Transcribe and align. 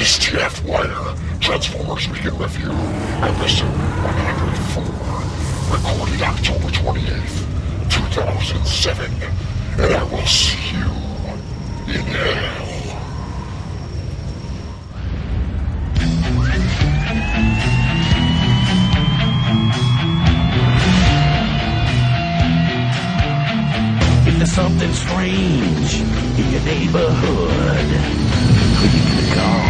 Is 0.00 0.18
TF 0.18 0.64
Wire, 0.64 1.14
Transformers 1.40 2.08
Weekend 2.08 2.40
Review, 2.40 2.72
episode 3.20 3.68
104, 3.68 4.82
recorded 5.76 6.22
October 6.22 6.68
28th, 6.70 7.44
2007, 7.90 9.12
and 9.76 9.94
I 9.94 10.02
will 10.04 10.24
see 10.24 10.56
you 10.72 10.88
in 11.92 12.00
hell. 12.00 12.66
If 24.26 24.34
there's 24.38 24.50
something 24.50 24.92
strange 24.94 26.00
in 26.40 26.52
your 26.52 26.62
neighborhood, 26.62 28.49
who 28.80 28.86
you 28.96 29.02
gonna 29.04 29.28
call? 29.34 29.64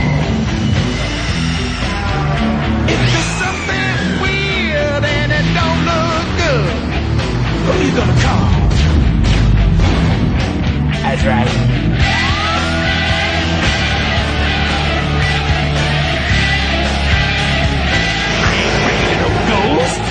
If 2.92 3.00
there's 3.10 3.32
something 3.42 3.94
weird 4.22 5.02
and 5.04 5.32
it 5.32 5.46
don't 5.58 5.80
look 5.90 6.26
good, 6.38 6.74
who 7.66 7.72
you 7.86 7.92
gonna 7.96 8.18
call? 8.22 8.50
That's 11.02 11.24
right. 11.24 11.50
Ghost? 19.48 20.09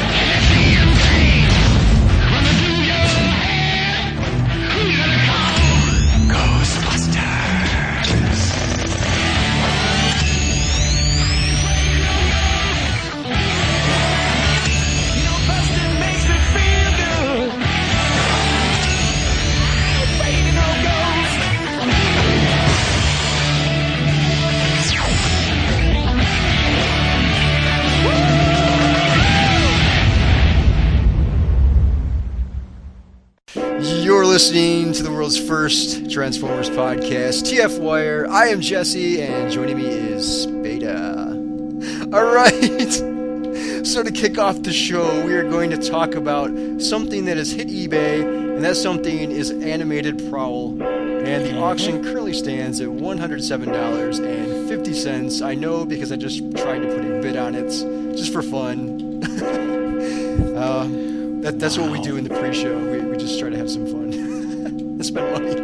Listening 34.39 34.93
to 34.93 35.03
the 35.03 35.11
world's 35.11 35.37
first 35.37 36.09
Transformers 36.09 36.69
podcast, 36.69 37.43
TF 37.43 37.77
Wire. 37.77 38.25
I 38.29 38.47
am 38.47 38.61
Jesse, 38.61 39.21
and 39.21 39.51
joining 39.51 39.75
me 39.75 39.85
is 39.85 40.47
Beta. 40.47 41.33
All 42.13 42.23
right. 42.23 43.03
So 43.83 44.03
to 44.03 44.11
kick 44.11 44.37
off 44.37 44.61
the 44.61 44.71
show, 44.71 45.25
we 45.25 45.33
are 45.33 45.49
going 45.49 45.71
to 45.71 45.77
talk 45.77 46.13
about 46.13 46.51
something 46.81 47.25
that 47.25 47.37
has 47.37 47.51
hit 47.51 47.67
eBay, 47.69 48.21
and 48.55 48.63
that 48.63 48.77
something 48.77 49.31
is 49.31 49.49
animated 49.51 50.29
Prowl. 50.29 50.79
And 50.81 51.45
the 51.45 51.57
auction 51.57 52.03
currently 52.03 52.33
stands 52.33 52.79
at 52.81 52.89
$107.50. 52.89 55.45
I 55.45 55.55
know 55.55 55.85
because 55.85 56.11
I 56.11 56.17
just 56.17 56.39
tried 56.55 56.79
to 56.79 56.87
put 56.87 57.03
a 57.03 57.19
bid 57.21 57.35
on 57.35 57.55
it, 57.55 57.69
just 58.15 58.31
for 58.31 58.43
fun. 58.43 59.23
uh, 60.55 60.83
that, 61.41 61.57
that's 61.57 61.77
what 61.77 61.89
we 61.89 62.01
do 62.01 62.17
in 62.17 62.25
the 62.25 62.29
pre-show. 62.29 62.77
We, 62.77 62.99
we 62.99 63.17
just 63.17 63.39
try 63.39 63.49
to 63.49 63.57
have 63.57 63.71
some 63.71 63.87
fun 63.87 64.08
spend 65.03 65.31
money. 65.31 65.55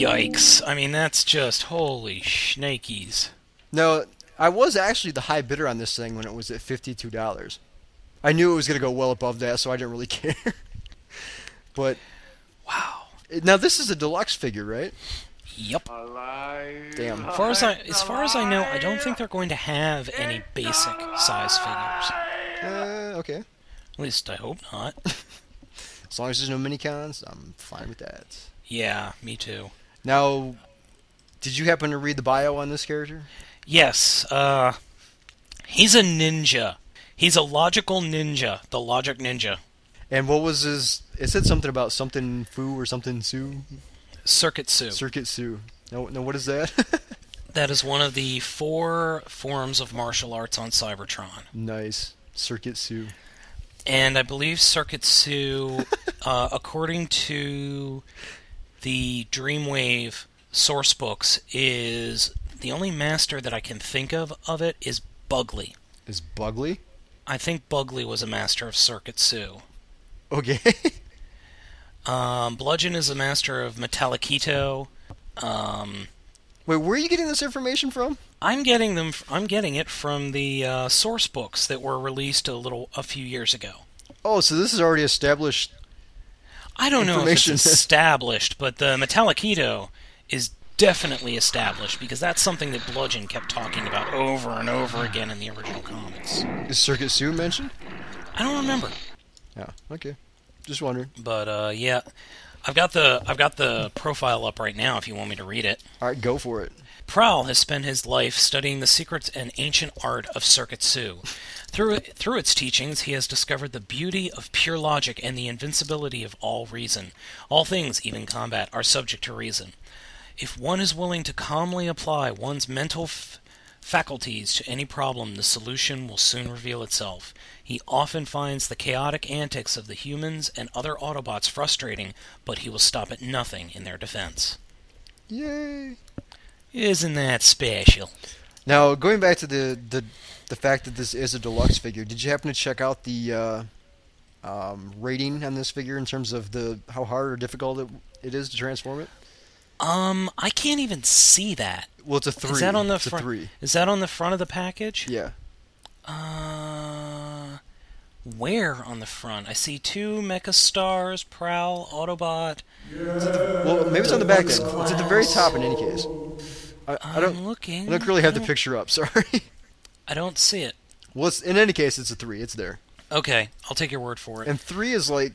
Yikes. 0.00 0.62
I 0.66 0.74
mean, 0.74 0.92
that's 0.92 1.24
just 1.24 1.64
holy 1.64 2.20
shnakies. 2.20 3.30
No, 3.72 4.04
I 4.38 4.48
was 4.48 4.76
actually 4.76 5.10
the 5.12 5.22
high 5.22 5.42
bidder 5.42 5.66
on 5.68 5.78
this 5.78 5.96
thing 5.96 6.14
when 6.14 6.26
it 6.26 6.34
was 6.34 6.50
at 6.50 6.60
fifty-two 6.60 7.10
dollars. 7.10 7.58
I 8.22 8.32
knew 8.32 8.52
it 8.52 8.56
was 8.56 8.66
going 8.66 8.78
to 8.80 8.84
go 8.84 8.90
well 8.90 9.10
above 9.10 9.38
that, 9.40 9.60
so 9.60 9.70
I 9.70 9.76
didn't 9.76 9.92
really 9.92 10.06
care. 10.08 10.34
but 11.74 11.96
Wow. 12.66 13.02
now 13.44 13.56
this 13.56 13.78
is 13.80 13.90
a 13.90 13.96
deluxe 13.96 14.34
figure, 14.34 14.64
right? 14.64 14.92
Yep. 15.56 15.84
Damn. 16.96 17.24
As 17.24 17.36
far 17.36 17.50
as 17.50 17.62
I, 17.62 17.74
as 17.88 18.02
far 18.02 18.22
as 18.22 18.36
I 18.36 18.48
know, 18.48 18.62
I 18.62 18.78
don't 18.78 19.00
think 19.00 19.18
they're 19.18 19.26
going 19.26 19.48
to 19.48 19.54
have 19.56 20.08
any 20.16 20.42
basic 20.54 20.94
size 21.16 21.58
figures. 21.58 22.10
Uh, 22.62 23.14
okay. 23.18 23.38
At 23.38 23.98
least 23.98 24.28
I 24.30 24.36
hope 24.36 24.58
not. 24.72 24.94
As 26.10 26.18
long 26.18 26.30
as 26.30 26.38
there's 26.38 26.50
no 26.50 26.58
mini 26.58 26.78
cons, 26.78 27.22
I'm 27.26 27.54
fine 27.58 27.88
with 27.88 27.98
that. 27.98 28.38
Yeah, 28.64 29.12
me 29.22 29.36
too. 29.36 29.70
Now, 30.04 30.54
did 31.40 31.56
you 31.58 31.66
happen 31.66 31.90
to 31.90 31.98
read 31.98 32.16
the 32.16 32.22
bio 32.22 32.56
on 32.56 32.70
this 32.70 32.84
character? 32.86 33.22
Yes, 33.66 34.24
uh, 34.30 34.72
he's 35.66 35.94
a 35.94 36.02
ninja. 36.02 36.76
He's 37.14 37.36
a 37.36 37.42
logical 37.42 38.00
ninja, 38.00 38.68
the 38.70 38.80
logic 38.80 39.18
ninja. 39.18 39.58
And 40.10 40.26
what 40.28 40.42
was 40.42 40.62
his? 40.62 41.02
It 41.18 41.28
said 41.28 41.44
something 41.44 41.68
about 41.68 41.92
something 41.92 42.44
foo 42.46 42.78
or 42.78 42.86
something 42.86 43.20
Su, 43.20 43.62
Circuit 44.24 44.70
Su. 44.70 44.90
Circuit 44.90 45.26
Su. 45.26 45.60
No, 45.92 46.06
no, 46.06 46.22
what 46.22 46.36
is 46.36 46.46
that? 46.46 46.72
That 47.54 47.70
is 47.70 47.82
one 47.82 48.02
of 48.02 48.12
the 48.14 48.40
four 48.40 49.22
forms 49.26 49.80
of 49.80 49.92
martial 49.94 50.32
arts 50.34 50.58
on 50.58 50.68
Cybertron. 50.70 51.44
nice, 51.52 52.14
Circuit 52.34 52.76
Su. 52.76 53.06
And 53.86 54.18
I 54.18 54.22
believe 54.22 54.60
Circuit 54.60 55.04
Su, 55.04 55.84
uh, 56.24 56.48
according 56.52 57.06
to 57.08 58.02
the 58.82 59.26
Dreamwave 59.30 60.26
source 60.52 60.92
books, 60.94 61.40
is 61.52 62.34
the 62.60 62.72
only 62.72 62.90
master 62.90 63.40
that 63.40 63.54
I 63.54 63.60
can 63.60 63.78
think 63.78 64.12
of 64.12 64.32
of 64.46 64.60
it 64.60 64.76
is 64.80 65.00
Bugley. 65.28 65.74
Is 66.06 66.20
Bugley? 66.20 66.80
I 67.26 67.38
think 67.38 67.68
Bugley 67.68 68.04
was 68.04 68.22
a 68.22 68.26
master 68.26 68.66
of 68.68 68.76
Circuit 68.76 69.18
Su. 69.18 69.62
Okay. 70.32 70.60
Um, 72.06 72.56
Bludgeon 72.56 72.94
is 72.94 73.10
a 73.10 73.14
master 73.14 73.62
of 73.62 73.74
Metallikato. 73.74 74.88
Um, 75.36 76.08
Wait, 76.68 76.76
where 76.76 76.92
are 76.92 76.98
you 76.98 77.08
getting 77.08 77.28
this 77.28 77.40
information 77.40 77.90
from? 77.90 78.18
I'm 78.42 78.62
getting 78.62 78.94
them. 78.94 79.12
I'm 79.30 79.46
getting 79.46 79.74
it 79.74 79.88
from 79.88 80.32
the 80.32 80.66
uh, 80.66 80.88
source 80.90 81.26
books 81.26 81.66
that 81.66 81.80
were 81.80 81.98
released 81.98 82.46
a 82.46 82.54
little 82.54 82.90
a 82.94 83.02
few 83.02 83.24
years 83.24 83.54
ago. 83.54 83.70
Oh, 84.22 84.40
so 84.40 84.54
this 84.54 84.74
is 84.74 84.80
already 84.80 85.02
established. 85.02 85.72
I 86.76 86.90
don't 86.90 87.06
know 87.06 87.26
if 87.26 87.48
it's 87.48 87.48
established, 87.66 88.58
but 88.58 88.76
the 88.76 88.98
Metallikato 88.98 89.88
is 90.28 90.50
definitely 90.76 91.38
established 91.38 92.00
because 92.00 92.20
that's 92.20 92.42
something 92.42 92.72
that 92.72 92.86
Bludgeon 92.92 93.28
kept 93.28 93.48
talking 93.48 93.86
about 93.86 94.12
over 94.12 94.50
and 94.50 94.68
over 94.68 95.06
again 95.06 95.30
in 95.30 95.38
the 95.38 95.48
original 95.48 95.80
comics. 95.80 96.44
Is 96.68 96.78
Circuit 96.78 97.08
Su 97.08 97.32
mentioned? 97.32 97.70
I 98.34 98.42
don't 98.42 98.60
remember, 98.60 98.90
Yeah. 99.56 99.70
Okay. 99.90 100.16
Just 100.66 100.82
wondering. 100.82 101.08
but 101.18 101.48
uh, 101.48 101.72
yeah, 101.74 102.02
I've 102.66 102.74
got 102.74 102.92
the 102.92 103.22
I've 103.26 103.38
got 103.38 103.56
the 103.56 103.90
profile 103.94 104.44
up 104.44 104.58
right 104.58 104.76
now. 104.76 104.98
If 104.98 105.08
you 105.08 105.14
want 105.14 105.30
me 105.30 105.36
to 105.36 105.44
read 105.44 105.64
it. 105.64 105.82
All 106.02 106.08
right, 106.08 106.20
go 106.20 106.38
for 106.38 106.62
it. 106.62 106.72
Prowl 107.06 107.44
has 107.44 107.56
spent 107.56 107.86
his 107.86 108.04
life 108.04 108.34
studying 108.34 108.80
the 108.80 108.86
secrets 108.86 109.30
and 109.30 109.50
ancient 109.56 109.92
art 110.04 110.26
of 110.36 110.44
Circuit 110.44 110.82
Su. 110.82 111.20
Through, 111.70 112.00
through 112.00 112.36
its 112.36 112.54
teachings, 112.54 113.02
he 113.02 113.12
has 113.12 113.26
discovered 113.26 113.72
the 113.72 113.80
beauty 113.80 114.30
of 114.30 114.52
pure 114.52 114.78
logic 114.78 115.18
and 115.24 115.36
the 115.36 115.48
invincibility 115.48 116.22
of 116.22 116.36
all 116.40 116.66
reason. 116.66 117.12
All 117.48 117.64
things, 117.64 118.04
even 118.04 118.26
combat, 118.26 118.68
are 118.74 118.82
subject 118.82 119.24
to 119.24 119.32
reason. 119.32 119.72
If 120.36 120.58
one 120.58 120.80
is 120.80 120.94
willing 120.94 121.22
to 121.24 121.32
calmly 121.32 121.86
apply 121.86 122.30
one's 122.30 122.68
mental 122.68 123.04
f- 123.04 123.40
faculties 123.88 124.52
to 124.52 124.68
any 124.68 124.84
problem, 124.84 125.34
the 125.34 125.42
solution 125.42 126.06
will 126.06 126.18
soon 126.18 126.50
reveal 126.50 126.82
itself. 126.82 127.32
He 127.64 127.80
often 127.88 128.26
finds 128.26 128.68
the 128.68 128.76
chaotic 128.76 129.30
antics 129.30 129.78
of 129.78 129.86
the 129.86 129.94
humans 129.94 130.50
and 130.54 130.68
other 130.74 130.94
Autobots 130.94 131.48
frustrating, 131.48 132.12
but 132.44 132.58
he 132.58 132.68
will 132.68 132.78
stop 132.78 133.10
at 133.10 133.22
nothing 133.22 133.70
in 133.72 133.84
their 133.84 133.96
defense. 133.96 134.58
Yay! 135.28 135.96
Isn't 136.74 137.14
that 137.14 137.42
special? 137.42 138.10
Now, 138.66 138.94
going 138.94 139.20
back 139.20 139.38
to 139.38 139.46
the 139.46 139.78
the 139.88 140.04
the 140.50 140.56
fact 140.56 140.84
that 140.84 140.96
this 140.96 141.14
is 141.14 141.34
a 141.34 141.38
deluxe 141.38 141.78
figure, 141.78 142.04
did 142.04 142.22
you 142.22 142.30
happen 142.30 142.48
to 142.48 142.54
check 142.54 142.82
out 142.82 143.04
the 143.04 143.32
uh, 143.32 143.62
um, 144.44 144.92
rating 144.98 145.42
on 145.44 145.54
this 145.54 145.70
figure 145.70 145.96
in 145.96 146.04
terms 146.04 146.34
of 146.34 146.52
the 146.52 146.78
how 146.90 147.04
hard 147.04 147.32
or 147.32 147.36
difficult 147.36 147.78
it, 147.78 147.88
it 148.22 148.34
is 148.34 148.50
to 148.50 148.56
transform 148.58 149.00
it? 149.00 149.08
Um, 149.80 150.30
I 150.38 150.50
can't 150.50 150.80
even 150.80 151.02
see 151.04 151.54
that. 151.54 151.88
Well, 152.04 152.18
it's 152.18 152.26
a 152.26 152.32
three. 152.32 152.50
Is 152.52 152.60
that 152.60 152.74
on 152.74 152.88
the 152.88 152.94
it's 152.96 153.08
front? 153.08 153.22
three. 153.24 153.50
Is 153.60 153.72
that 153.74 153.88
on 153.88 154.00
the 154.00 154.08
front 154.08 154.32
of 154.32 154.38
the 154.38 154.46
package? 154.46 155.06
Yeah. 155.08 155.30
Uh, 156.04 157.58
where 158.36 158.76
on 158.84 159.00
the 159.00 159.06
front? 159.06 159.48
I 159.48 159.52
see 159.52 159.78
two 159.78 160.20
Mecha 160.20 160.54
Stars, 160.54 161.22
Prowl, 161.22 161.86
Autobot. 161.92 162.62
Well, 162.94 163.84
maybe 163.90 164.00
it's 164.00 164.12
on 164.12 164.18
the 164.20 164.24
back. 164.24 164.46
It's 164.46 164.58
at 164.58 164.98
the 164.98 165.06
very 165.08 165.24
top 165.24 165.54
in 165.54 165.62
any 165.62 165.76
case. 165.76 166.06
I, 166.86 166.92
I 166.94 166.98
I'm 167.16 167.22
don't. 167.22 167.44
looking. 167.44 167.86
I 167.88 167.98
don't 167.98 168.06
really 168.06 168.22
have 168.22 168.34
the 168.34 168.40
picture 168.40 168.76
up. 168.76 168.90
Sorry. 168.90 169.42
I 170.08 170.14
don't 170.14 170.38
see 170.38 170.62
it. 170.62 170.74
well, 171.14 171.28
it's, 171.28 171.42
in 171.42 171.56
any 171.58 171.72
case, 171.74 171.98
it's 171.98 172.10
a 172.10 172.16
three. 172.16 172.40
It's 172.40 172.54
there. 172.54 172.80
Okay, 173.12 173.48
I'll 173.68 173.74
take 173.74 173.90
your 173.92 174.00
word 174.00 174.18
for 174.18 174.42
it. 174.42 174.48
And 174.48 174.60
three 174.60 174.92
is 174.92 175.08
like, 175.10 175.32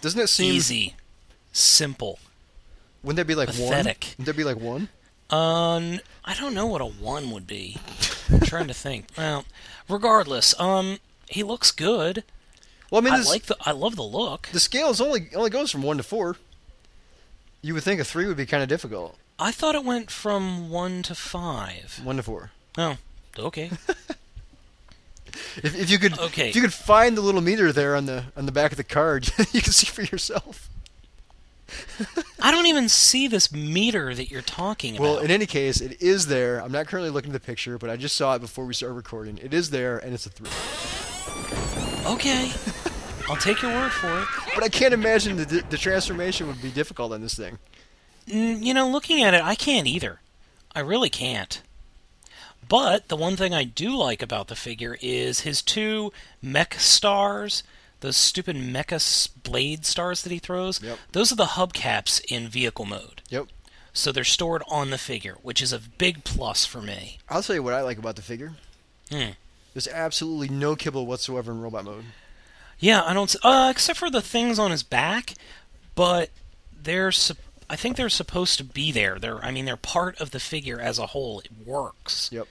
doesn't 0.00 0.20
it 0.20 0.28
seem? 0.28 0.54
Easy, 0.54 0.94
simple. 1.52 2.18
Wouldn't 3.02 3.16
that 3.16 3.26
be 3.26 3.34
like 3.34 3.48
one? 3.48 3.56
Pathetic. 3.56 4.14
Wouldn't 4.18 4.26
that 4.26 4.36
be 4.36 4.44
like 4.44 4.58
one? 4.60 4.88
N- 5.32 6.00
I 6.24 6.34
don't 6.38 6.54
know 6.54 6.66
what 6.66 6.80
a 6.80 6.86
one 6.86 7.30
would 7.30 7.46
be. 7.46 7.78
I'm 8.30 8.40
trying 8.40 8.68
to 8.68 8.74
think. 8.74 9.06
Well, 9.16 9.44
regardless, 9.88 10.58
um, 10.60 10.98
he 11.28 11.42
looks 11.42 11.70
good. 11.72 12.24
Well, 12.90 13.00
I 13.00 13.04
mean, 13.04 13.14
I 13.14 13.18
this, 13.18 13.28
like 13.28 13.44
the. 13.44 13.56
I 13.64 13.70
love 13.72 13.96
the 13.96 14.02
look. 14.02 14.48
the 14.52 14.60
scale 14.60 14.90
is 14.90 15.00
only 15.00 15.28
only 15.34 15.50
goes 15.50 15.70
from 15.70 15.82
one 15.82 15.96
to 15.98 16.02
four. 16.02 16.36
You 17.62 17.74
would 17.74 17.82
think 17.82 18.00
a 18.00 18.04
three 18.04 18.26
would 18.26 18.36
be 18.36 18.46
kind 18.46 18.62
of 18.62 18.68
difficult. 18.68 19.16
I 19.38 19.52
thought 19.52 19.74
it 19.74 19.84
went 19.84 20.10
from 20.10 20.68
one 20.70 21.02
to 21.04 21.14
five. 21.14 22.00
One 22.02 22.16
to 22.16 22.22
four. 22.22 22.50
Oh, 22.78 22.96
okay. 23.38 23.70
If, 25.62 25.76
if 25.78 25.90
you 25.90 25.98
could, 25.98 26.18
Okay. 26.18 26.48
if 26.50 26.56
you 26.56 26.62
could 26.62 26.74
find 26.74 27.16
the 27.16 27.20
little 27.20 27.40
meter 27.40 27.72
there 27.72 27.94
on 27.94 28.06
the 28.06 28.24
on 28.36 28.46
the 28.46 28.52
back 28.52 28.72
of 28.72 28.76
the 28.76 28.84
card, 28.84 29.30
you 29.52 29.60
can 29.62 29.72
see 29.72 29.86
for 29.86 30.02
yourself. 30.02 30.68
I 32.40 32.50
don't 32.50 32.66
even 32.66 32.88
see 32.88 33.28
this 33.28 33.52
meter 33.52 34.14
that 34.14 34.30
you're 34.30 34.42
talking 34.42 34.96
about. 34.96 35.02
Well, 35.02 35.18
in 35.18 35.30
any 35.30 35.46
case, 35.46 35.80
it 35.80 36.00
is 36.00 36.26
there. 36.26 36.60
I'm 36.62 36.72
not 36.72 36.86
currently 36.86 37.10
looking 37.10 37.30
at 37.30 37.40
the 37.40 37.46
picture, 37.46 37.78
but 37.78 37.90
I 37.90 37.96
just 37.96 38.16
saw 38.16 38.34
it 38.34 38.40
before 38.40 38.64
we 38.66 38.74
started 38.74 38.94
recording. 38.94 39.38
It 39.38 39.52
is 39.54 39.70
there, 39.70 39.98
and 39.98 40.14
it's 40.14 40.26
a 40.26 40.30
three. 40.30 40.48
okay, 42.06 42.50
I'll 43.28 43.36
take 43.36 43.62
your 43.62 43.72
word 43.72 43.92
for 43.92 44.20
it. 44.20 44.26
But 44.54 44.64
I 44.64 44.68
can't 44.68 44.92
imagine 44.92 45.36
the 45.36 45.64
the 45.70 45.76
transformation 45.76 46.48
would 46.48 46.60
be 46.60 46.70
difficult 46.72 47.12
on 47.12 47.20
this 47.20 47.34
thing. 47.34 47.58
You 48.26 48.74
know, 48.74 48.88
looking 48.88 49.22
at 49.22 49.32
it, 49.32 49.42
I 49.42 49.54
can't 49.54 49.86
either. 49.86 50.20
I 50.74 50.80
really 50.80 51.08
can't. 51.08 51.62
But 52.68 53.08
the 53.08 53.16
one 53.16 53.36
thing 53.36 53.52
I 53.52 53.64
do 53.64 53.96
like 53.96 54.22
about 54.22 54.48
the 54.48 54.54
figure 54.56 54.96
is 55.00 55.40
his 55.40 55.62
two 55.62 56.12
mech 56.40 56.74
stars, 56.74 57.62
those 58.00 58.16
stupid 58.16 58.56
mecha 58.56 59.28
blade 59.42 59.86
stars 59.86 60.22
that 60.22 60.32
he 60.32 60.38
throws. 60.38 60.82
Yep. 60.82 60.98
Those 61.12 61.32
are 61.32 61.36
the 61.36 61.44
hubcaps 61.44 62.22
in 62.28 62.48
vehicle 62.48 62.86
mode. 62.86 63.22
Yep. 63.28 63.46
So 63.92 64.12
they're 64.12 64.24
stored 64.24 64.62
on 64.68 64.90
the 64.90 64.98
figure, 64.98 65.36
which 65.42 65.60
is 65.60 65.72
a 65.72 65.80
big 65.80 66.24
plus 66.24 66.64
for 66.64 66.80
me. 66.80 67.18
I'll 67.28 67.42
tell 67.42 67.56
you 67.56 67.62
what 67.62 67.74
I 67.74 67.82
like 67.82 67.98
about 67.98 68.16
the 68.16 68.22
figure. 68.22 68.52
Hmm. 69.10 69.30
There's 69.74 69.88
absolutely 69.88 70.48
no 70.48 70.76
kibble 70.76 71.06
whatsoever 71.06 71.52
in 71.52 71.60
robot 71.60 71.84
mode. 71.84 72.04
Yeah, 72.78 73.02
I 73.04 73.12
don't. 73.12 73.34
Uh, 73.42 73.68
except 73.70 73.98
for 73.98 74.10
the 74.10 74.22
things 74.22 74.58
on 74.58 74.70
his 74.70 74.82
back, 74.82 75.34
but 75.94 76.30
they're. 76.82 77.12
I 77.68 77.76
think 77.76 77.96
they're 77.96 78.08
supposed 78.08 78.58
to 78.58 78.64
be 78.64 78.90
there. 78.90 79.18
They're. 79.18 79.44
I 79.44 79.50
mean, 79.50 79.66
they're 79.66 79.76
part 79.76 80.20
of 80.20 80.30
the 80.30 80.40
figure 80.40 80.80
as 80.80 80.98
a 80.98 81.06
whole. 81.06 81.40
It 81.40 81.50
works. 81.64 82.30
Yep. 82.32 82.48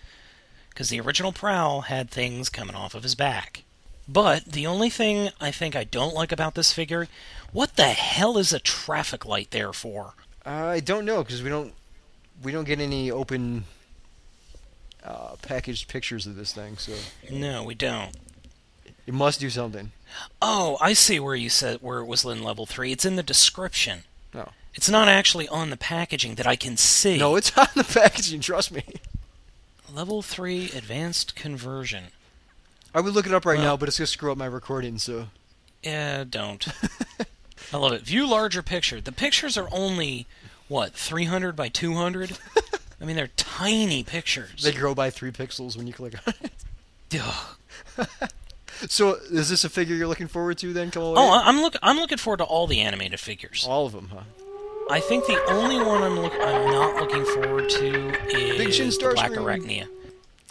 Because 0.69 0.89
the 0.89 1.01
original 1.01 1.33
Prowl 1.33 1.81
had 1.81 2.09
things 2.09 2.47
coming 2.47 2.75
off 2.75 2.93
of 2.93 3.03
his 3.03 3.15
back. 3.15 3.63
But 4.11 4.45
the 4.45 4.65
only 4.65 4.89
thing 4.89 5.29
I 5.39 5.51
think 5.51 5.75
I 5.75 5.83
don't 5.83 6.15
like 6.15 6.31
about 6.31 6.55
this 6.55 6.73
figure, 6.73 7.07
what 7.51 7.75
the 7.75 7.89
hell 7.89 8.37
is 8.39 8.51
a 8.51 8.59
traffic 8.59 9.23
light 9.23 9.51
there 9.51 9.71
for? 9.71 10.13
I 10.45 10.79
don't 10.79 11.05
know 11.05 11.23
because 11.23 11.43
we 11.43 11.49
don't 11.49 11.73
we 12.41 12.51
don't 12.51 12.63
get 12.63 12.79
any 12.79 13.11
open 13.11 13.65
uh, 15.03 15.35
packaged 15.41 15.87
pictures 15.87 16.25
of 16.25 16.35
this 16.35 16.53
thing, 16.53 16.77
so 16.77 16.93
No, 17.29 17.63
we 17.63 17.75
don't. 17.75 18.15
it 19.05 19.13
must 19.13 19.39
do 19.39 19.49
something. 19.49 19.91
Oh, 20.41 20.77
I 20.81 20.93
see 20.93 21.19
where 21.19 21.35
you 21.35 21.49
said 21.49 21.77
where 21.81 21.99
it 21.99 22.05
was 22.05 22.25
in 22.25 22.41
level 22.41 22.65
three. 22.65 22.91
It's 22.91 23.05
in 23.05 23.15
the 23.15 23.21
description. 23.23 24.03
No. 24.33 24.49
It's 24.73 24.89
not 24.89 25.07
actually 25.07 25.47
on 25.49 25.69
the 25.69 25.77
packaging 25.77 26.35
that 26.35 26.47
I 26.47 26.55
can 26.55 26.77
see. 26.77 27.17
No, 27.17 27.35
it's 27.35 27.55
on 27.57 27.67
the 27.75 27.83
packaging. 27.83 28.39
Trust 28.41 28.71
me. 28.71 28.83
Level 29.91 30.21
3 30.21 30.65
Advanced 30.65 31.35
Conversion. 31.35 32.05
I 32.93 33.01
would 33.01 33.13
look 33.13 33.25
it 33.25 33.33
up 33.33 33.45
right 33.45 33.57
Well- 33.57 33.65
now, 33.67 33.77
but 33.77 33.87
it's 33.89 33.97
gonna 33.99 34.07
screw 34.07 34.31
up 34.31 34.37
my 34.37 34.45
recording. 34.45 34.97
So 34.97 35.27
Yeah, 35.83 36.23
don't. 36.29 36.67
I 37.73 37.77
love 37.77 37.93
it. 37.93 38.01
View 38.01 38.27
larger 38.27 38.63
picture. 38.63 38.99
The 38.99 39.11
pictures 39.11 39.55
are 39.57 39.67
only, 39.71 40.25
what, 40.67 40.93
300 40.93 41.55
by 41.55 41.69
200? 41.69 42.37
I 43.01 43.05
mean, 43.05 43.15
they're 43.15 43.29
tiny 43.37 44.03
pictures. 44.03 44.63
they 44.63 44.71
grow 44.71 44.93
by 44.95 45.09
three 45.09 45.31
pixels 45.31 45.77
when 45.77 45.85
you 45.87 45.93
click 45.93 46.15
on 46.27 46.33
it. 46.41 46.51
So 48.87 49.15
is 49.15 49.49
this 49.49 49.65
a 49.65 49.69
figure 49.69 49.93
you're 49.93 50.07
looking 50.07 50.27
forward 50.29 50.57
to 50.59 50.71
then? 50.71 50.89
Come 50.89 51.03
Oh, 51.03 51.41
I'm 51.43 51.61
look. 51.61 51.75
I'm 51.83 51.97
looking 51.97 52.17
forward 52.17 52.37
to 52.37 52.45
all 52.45 52.65
the 52.65 52.79
animated 52.79 53.19
figures. 53.19 53.65
all 53.67 53.85
of 53.85 53.91
them, 53.91 54.09
huh? 54.13 54.21
I 54.89 55.01
think 55.01 55.25
the 55.27 55.37
only 55.49 55.77
one 55.77 56.01
I'm 56.01 56.17
look. 56.17 56.31
I'm 56.33 56.71
not 56.71 56.95
looking 56.95 57.25
forward 57.25 57.69
to 57.71 58.11
Big 58.31 58.69
is 58.69 58.75
Shin 58.77 58.89
the 58.89 59.11
Black. 59.15 59.31
Arachnia, 59.31 59.87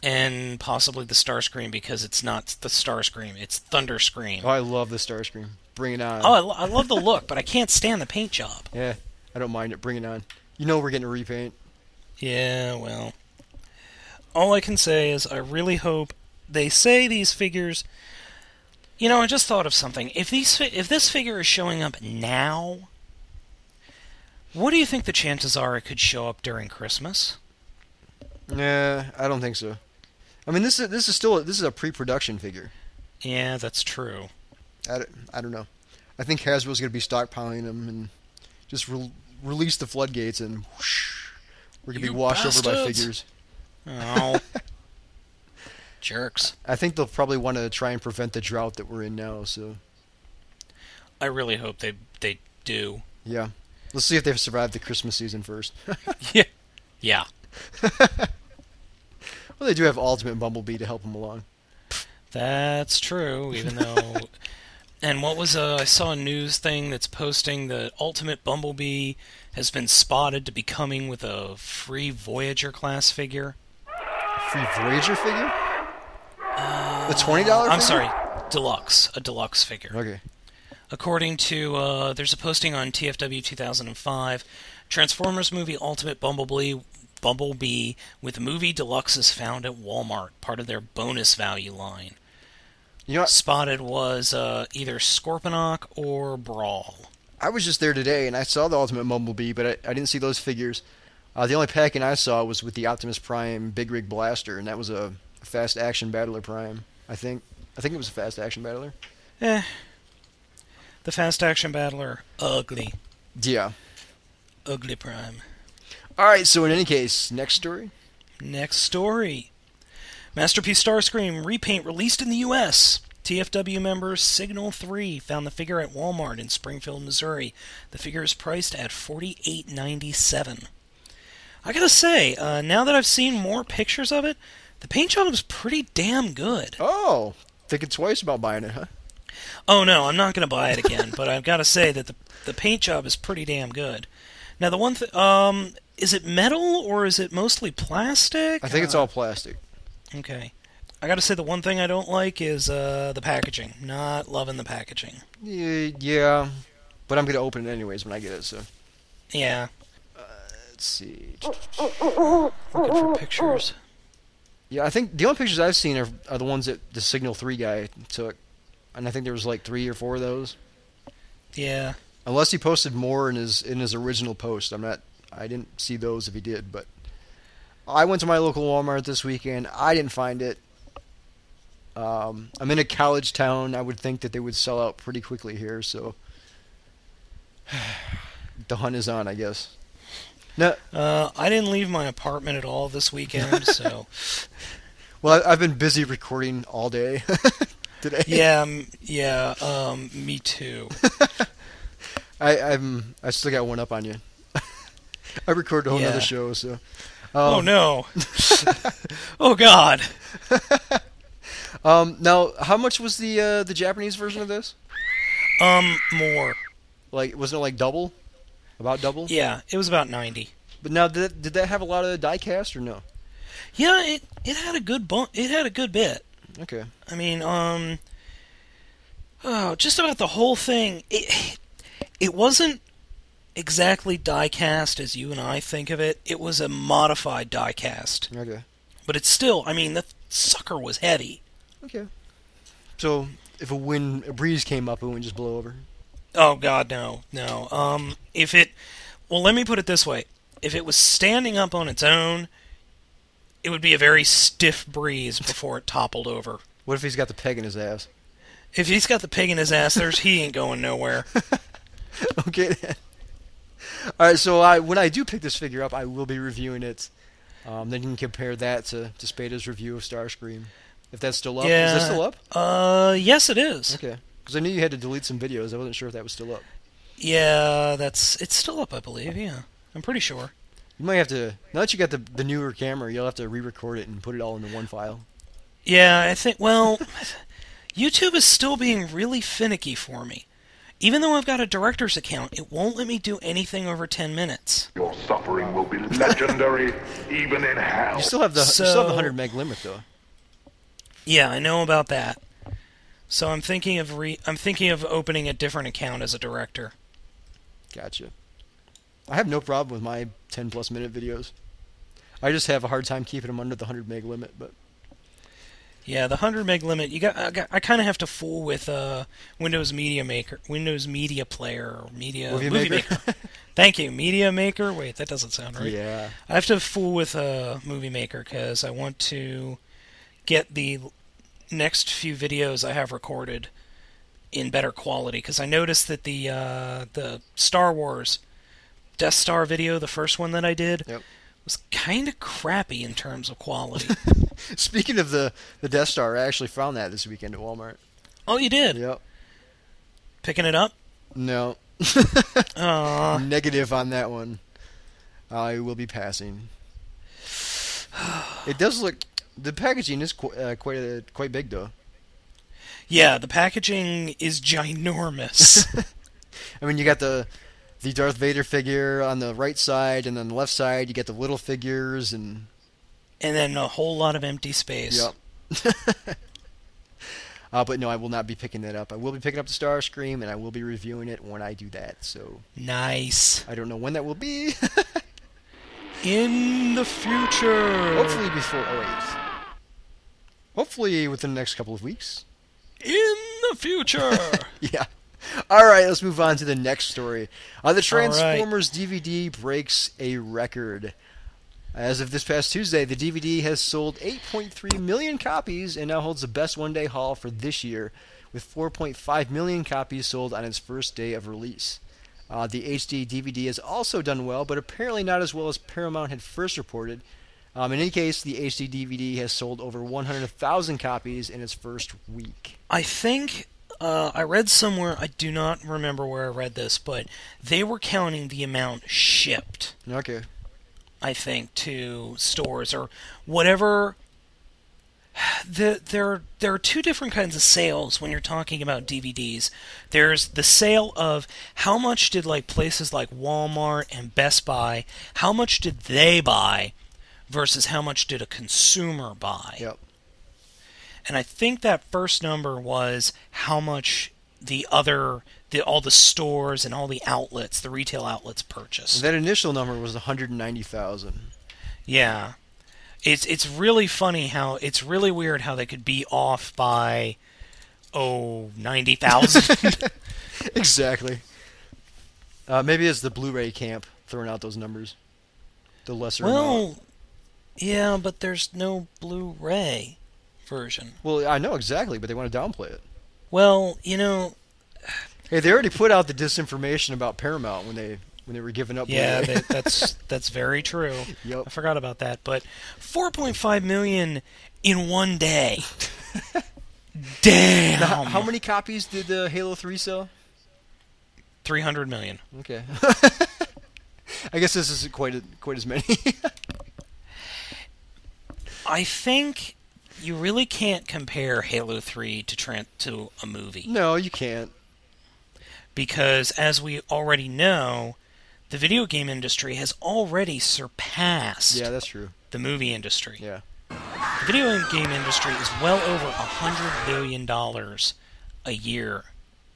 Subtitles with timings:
[0.02, 3.40] and possibly the Starscream because it's not the Starscream.
[3.40, 4.42] It's Thunderscream.
[4.44, 5.50] Oh, I love the Starscream.
[5.74, 6.22] Bring it on.
[6.24, 8.64] Oh, I, I love the look, but I can't stand the paint job.
[8.72, 8.94] yeah,
[9.34, 9.80] I don't mind it.
[9.80, 10.24] Bring it on.
[10.56, 11.54] You know we're getting a repaint.
[12.18, 13.12] Yeah, well.
[14.34, 16.12] All I can say is I really hope
[16.48, 17.84] they say these figures.
[18.98, 20.10] You know, I just thought of something.
[20.10, 22.88] If these if this figure is showing up now,
[24.52, 27.36] what do you think the chances are it could show up during Christmas?
[28.48, 29.76] Nah, I don't think so.
[30.48, 32.70] I mean, this is this is still this is a pre-production figure.
[33.20, 34.28] Yeah, that's true.
[34.90, 35.66] I don't, I don't know.
[36.18, 38.08] I think Hasbro's going to be stockpiling them and
[38.66, 39.12] just re-
[39.44, 41.32] release the floodgates and whoosh,
[41.84, 43.24] we're going to be washed over by figures.
[43.86, 44.40] Oh,
[46.00, 46.56] jerks!
[46.64, 49.44] I think they'll probably want to try and prevent the drought that we're in now.
[49.44, 49.76] So
[51.20, 53.02] I really hope they they do.
[53.24, 53.48] yeah,
[53.92, 55.74] let's see if they've survived the Christmas season first.
[56.32, 56.44] Yeah,
[57.00, 57.24] yeah.
[59.58, 61.44] Well, they do have Ultimate Bumblebee to help them along.
[62.30, 64.16] That's true, even though.
[65.02, 69.14] and what was uh, I saw a news thing that's posting that Ultimate Bumblebee
[69.52, 73.56] has been spotted to be coming with a free Voyager class figure.
[74.50, 75.52] Free Voyager figure?
[77.08, 77.70] the twenty dollar?
[77.70, 78.08] I'm sorry,
[78.50, 79.90] deluxe, a deluxe figure.
[79.94, 80.20] Okay.
[80.90, 84.44] According to uh, there's a posting on TFW 2005,
[84.88, 86.74] Transformers movie Ultimate Bumblebee
[87.20, 92.14] Bumblebee with movie deluxe is found at Walmart, part of their bonus value line.
[93.06, 93.30] You know, what?
[93.30, 96.96] Spotted was uh, either Scorponok or Brawl.
[97.40, 100.08] I was just there today and I saw the Ultimate Bumblebee, but I, I didn't
[100.08, 100.82] see those figures.
[101.34, 104.66] Uh, the only packing I saw was with the Optimus Prime Big Rig Blaster, and
[104.66, 106.84] that was a Fast Action Battler Prime.
[107.08, 107.42] I think.
[107.76, 108.92] I think it was a Fast Action Battler.
[109.40, 109.62] Eh.
[111.04, 112.92] The Fast Action Battler, ugly.
[113.40, 113.72] Yeah.
[114.66, 115.42] Ugly Prime.
[116.18, 116.46] All right.
[116.46, 117.90] So in any case, next story.
[118.40, 119.52] Next story.
[120.34, 123.00] Masterpiece Starscream repaint released in the U.S.
[123.24, 127.52] TFW member Signal 3 found the figure at Walmart in Springfield, Missouri.
[127.90, 130.64] The figure is priced at $48.97.
[131.64, 134.36] I gotta say, uh, now that I've seen more pictures of it,
[134.80, 136.76] the paint job is pretty damn good.
[136.80, 137.34] Oh,
[137.66, 138.86] thinking twice about buying it, huh?
[139.66, 141.12] Oh no, I'm not to buy it again.
[141.16, 142.14] but I've got to say that the
[142.46, 144.06] the paint job is pretty damn good.
[144.58, 148.64] Now the one thing, um is it metal or is it mostly plastic?
[148.64, 149.56] I think it's Uh, all plastic.
[150.14, 150.52] okay.
[151.00, 153.74] I got to say the one thing I don't like is uh the packaging.
[153.80, 155.22] Not loving the packaging.
[155.42, 156.48] Yeah, yeah,
[157.06, 158.44] but I'm gonna open it anyways when I get it.
[158.44, 158.62] So
[159.30, 159.68] Yeah.
[160.70, 161.36] let's see.
[161.78, 163.74] Looking for pictures.
[164.70, 167.32] Yeah, I think the only pictures I've seen are, are the ones that the Signal
[167.34, 168.36] 3 guy took.
[168.94, 170.56] And I think there was like three or four of those.
[171.54, 171.94] Yeah.
[172.26, 174.72] Unless he posted more in his in his original post.
[174.72, 175.00] I'm not
[175.32, 176.86] I didn't see those if he did, but
[177.86, 179.66] I went to my local Walmart this weekend.
[179.74, 180.58] I didn't find it.
[181.96, 183.74] Um, I'm in a college town.
[183.74, 186.14] I would think that they would sell out pretty quickly here, so
[188.68, 189.74] the hunt is on, I guess.
[190.56, 194.06] No, Uh, I didn't leave my apartment at all this weekend, so
[195.22, 197.22] well, I've been busy recording all day
[198.00, 198.22] today.
[198.26, 198.64] yeah,
[199.00, 199.54] yeah.
[199.60, 200.88] Um, me too.
[202.40, 204.14] I, I'm I still got one up on you.
[205.46, 206.08] I recorded a whole Yeah.
[206.08, 206.72] other show, so.
[206.72, 206.80] Um,
[207.34, 208.06] oh no.
[209.40, 210.00] oh God.
[211.84, 214.74] Um, now, how much was the uh, the Japanese version of this?
[215.60, 216.54] Um, more.
[217.12, 218.12] Like, wasn't it like double?
[218.80, 219.26] About double?
[219.28, 220.50] Yeah, it was about ninety.
[220.82, 223.02] But now, did that, did that have a lot of diecast or no?
[223.74, 225.30] Yeah, it it had a good bump.
[225.34, 226.24] It had a good bit.
[226.62, 226.84] Okay.
[227.08, 227.98] I mean, um,
[229.44, 231.04] oh, just about the whole thing.
[231.10, 231.58] It
[232.18, 232.80] it wasn't
[233.58, 236.20] exactly die-cast as you and I think of it.
[236.24, 238.62] It was a modified die-cast, Okay.
[239.06, 239.64] but it's still.
[239.66, 241.42] I mean, the sucker was heavy.
[241.84, 242.06] Okay.
[242.96, 243.28] So,
[243.60, 245.74] if a wind, a breeze came up, it wouldn't just blow over.
[246.34, 247.68] Oh God, no, no.
[247.70, 248.70] Um, if it,
[249.28, 250.24] well, let me put it this way:
[250.62, 252.48] if it was standing up on its own,
[253.64, 256.58] it would be a very stiff breeze before it toppled over.
[256.84, 258.08] What if he's got the peg in his ass?
[258.74, 261.26] If he's got the pig in his ass, there's he ain't going nowhere.
[262.48, 262.74] okay.
[264.18, 264.38] All right.
[264.38, 267.10] So, I when I do pick this figure up, I will be reviewing it.
[267.66, 270.64] Um, then you can compare that to to Spada's review of Starscream,
[271.12, 271.66] if that's still up.
[271.66, 271.86] yeah.
[271.94, 272.36] Is that still up?
[272.52, 273.94] Uh, yes, it is.
[273.94, 274.16] Okay.
[274.42, 275.74] Because I knew you had to delete some videos.
[275.74, 276.62] I wasn't sure if that was still up.
[277.16, 279.36] Yeah, that's it's still up, I believe.
[279.36, 279.62] Yeah,
[279.94, 280.52] I'm pretty sure.
[280.98, 281.54] You might have to.
[281.74, 284.34] Now that you got the the newer camera, you'll have to re-record it and put
[284.34, 285.20] it all into one file.
[285.84, 286.58] Yeah, I think.
[286.58, 286.98] Well,
[287.94, 290.46] YouTube is still being really finicky for me.
[291.00, 294.34] Even though I've got a director's account, it won't let me do anything over 10
[294.34, 294.90] minutes.
[294.96, 296.92] Your suffering will be legendary,
[297.30, 298.16] even in hell.
[298.16, 300.00] You still have the you still have the 100 meg limit though.
[301.24, 302.42] Yeah, I know about that.
[303.28, 306.92] So I'm thinking of re- I'm thinking of opening a different account as a director.
[307.94, 308.30] Gotcha.
[309.28, 311.52] I have no problem with my 10 plus minute videos.
[312.42, 314.72] I just have a hard time keeping them under the 100 meg limit, but
[316.04, 317.10] Yeah, the 100 meg limit.
[317.10, 317.36] You got.
[317.36, 319.24] I, got- I kind of have to fool with uh,
[319.58, 323.18] Windows Media Maker, Windows Media Player, or Media Movie Movie Maker?
[323.26, 323.38] Maker.
[323.76, 324.90] Thank you, Media Maker.
[324.92, 325.92] Wait, that doesn't sound right.
[325.92, 326.30] yeah.
[326.48, 329.76] I have to fool with uh, Movie Maker because I want to
[330.46, 330.98] get the
[331.70, 333.68] next few videos I have recorded
[334.50, 335.38] in better quality.
[335.38, 338.38] Because I noticed that the uh, the Star Wars
[339.18, 341.20] Death Star video, the first one that I did, Yep.
[341.66, 344.14] was kind of crappy in terms of quality.
[344.76, 347.96] Speaking of the the Death Star, I actually found that this weekend at Walmart.
[348.46, 349.20] oh, you did Yep.
[350.42, 350.92] picking it up?
[351.34, 351.76] No.
[352.76, 354.58] Negative on that one.
[355.50, 356.68] I will be passing.
[358.66, 359.16] It does look.
[359.56, 361.90] The packaging is qu- uh, quite uh, quite big though.
[363.08, 365.86] Yeah, the packaging is ginormous.
[366.82, 367.46] I mean, you got the
[368.00, 371.26] the Darth Vader figure on the right side, and on the left side, you get
[371.26, 372.66] the little figures, and
[373.40, 375.22] and then a whole lot of empty space.
[375.22, 375.34] yep.
[377.72, 379.12] uh, but no, I will not be picking that up.
[379.12, 381.62] I will be picking up the Star Scream, and I will be reviewing it when
[381.62, 382.24] I do that.
[382.24, 383.64] So Nice.
[383.68, 384.74] I don't know when that will be.
[386.24, 388.14] In the future.
[388.16, 388.84] Hopefully before.
[388.88, 389.36] Oh wait.
[390.74, 392.44] Hopefully within the next couple of weeks.
[393.04, 393.34] In
[393.70, 394.36] the future.
[394.80, 395.06] Yeah.
[395.70, 397.48] All right, let's move on to the next story.
[397.82, 398.30] Uh, the All right.
[398.30, 401.14] Transformers DVD breaks a record.
[401.94, 406.42] As of this past Tuesday, the DVD has sold 8.3 million copies and now holds
[406.42, 408.12] the best one day haul for this year,
[408.52, 411.98] with 4.5 million copies sold on its first day of release.
[412.50, 416.30] Uh, the HD DVD has also done well, but apparently not as well as Paramount
[416.30, 417.20] had first reported.
[417.74, 422.12] Um, in any case, the HD DVD has sold over 100,000 copies in its first
[422.26, 422.78] week.
[422.88, 423.66] I think
[424.00, 427.26] uh, I read somewhere, I do not remember where I read this, but
[427.62, 430.42] they were counting the amount shipped, Okay.
[431.20, 433.10] I think, to stores or
[433.46, 434.16] whatever.
[435.68, 439.70] The, there, there are two different kinds of sales when you're talking about DVDs.
[440.10, 441.46] There's the sale of
[441.76, 446.92] how much did like places like Walmart and Best Buy, how much did they buy,
[447.48, 449.76] versus how much did a consumer buy.
[449.78, 449.98] Yep.
[451.28, 456.84] And I think that first number was how much the other the all the stores
[456.84, 459.20] and all the outlets, the retail outlets purchase.
[459.20, 461.40] That initial number was 190,000.
[462.06, 462.54] Yeah.
[463.24, 467.36] It's it's really funny how it's really weird how they could be off by
[468.14, 470.10] oh 90,000.
[470.74, 471.40] exactly.
[472.66, 475.16] Uh, maybe it's the Blu-ray camp throwing out those numbers.
[476.04, 476.56] The lesser amount.
[476.56, 476.96] well,
[477.76, 480.18] yeah, but there's no Blu-ray
[480.66, 481.12] version.
[481.22, 483.00] Well, I know exactly, but they want to downplay it.
[483.50, 484.54] Well, you know,
[485.50, 488.96] Hey, they already put out the disinformation about Paramount when they when they were giving
[488.98, 489.08] up.
[489.08, 489.62] yeah, Blu-ray.
[489.68, 491.16] that's that's very true.
[491.44, 491.64] Yep.
[491.66, 492.62] I forgot about that, but
[492.98, 494.42] 4.5 million
[494.82, 495.80] in one day.
[497.42, 498.00] Damn.
[498.00, 500.28] Now, how many copies did the Halo 3 sell?
[501.64, 502.38] 300 million.
[502.60, 502.82] Okay.
[504.52, 506.04] I guess this isn't quite a, quite as many.
[508.86, 509.76] I think
[510.22, 514.70] you really can't compare Halo 3 to to a movie no, you can't.
[515.98, 518.14] Because as we already know,
[518.70, 522.28] the video game industry has already surpassed Yeah, that's true.
[522.52, 523.36] the movie industry.
[523.40, 523.62] Yeah.
[523.88, 528.14] The video game industry is well over a hundred billion dollars
[528.64, 529.24] a year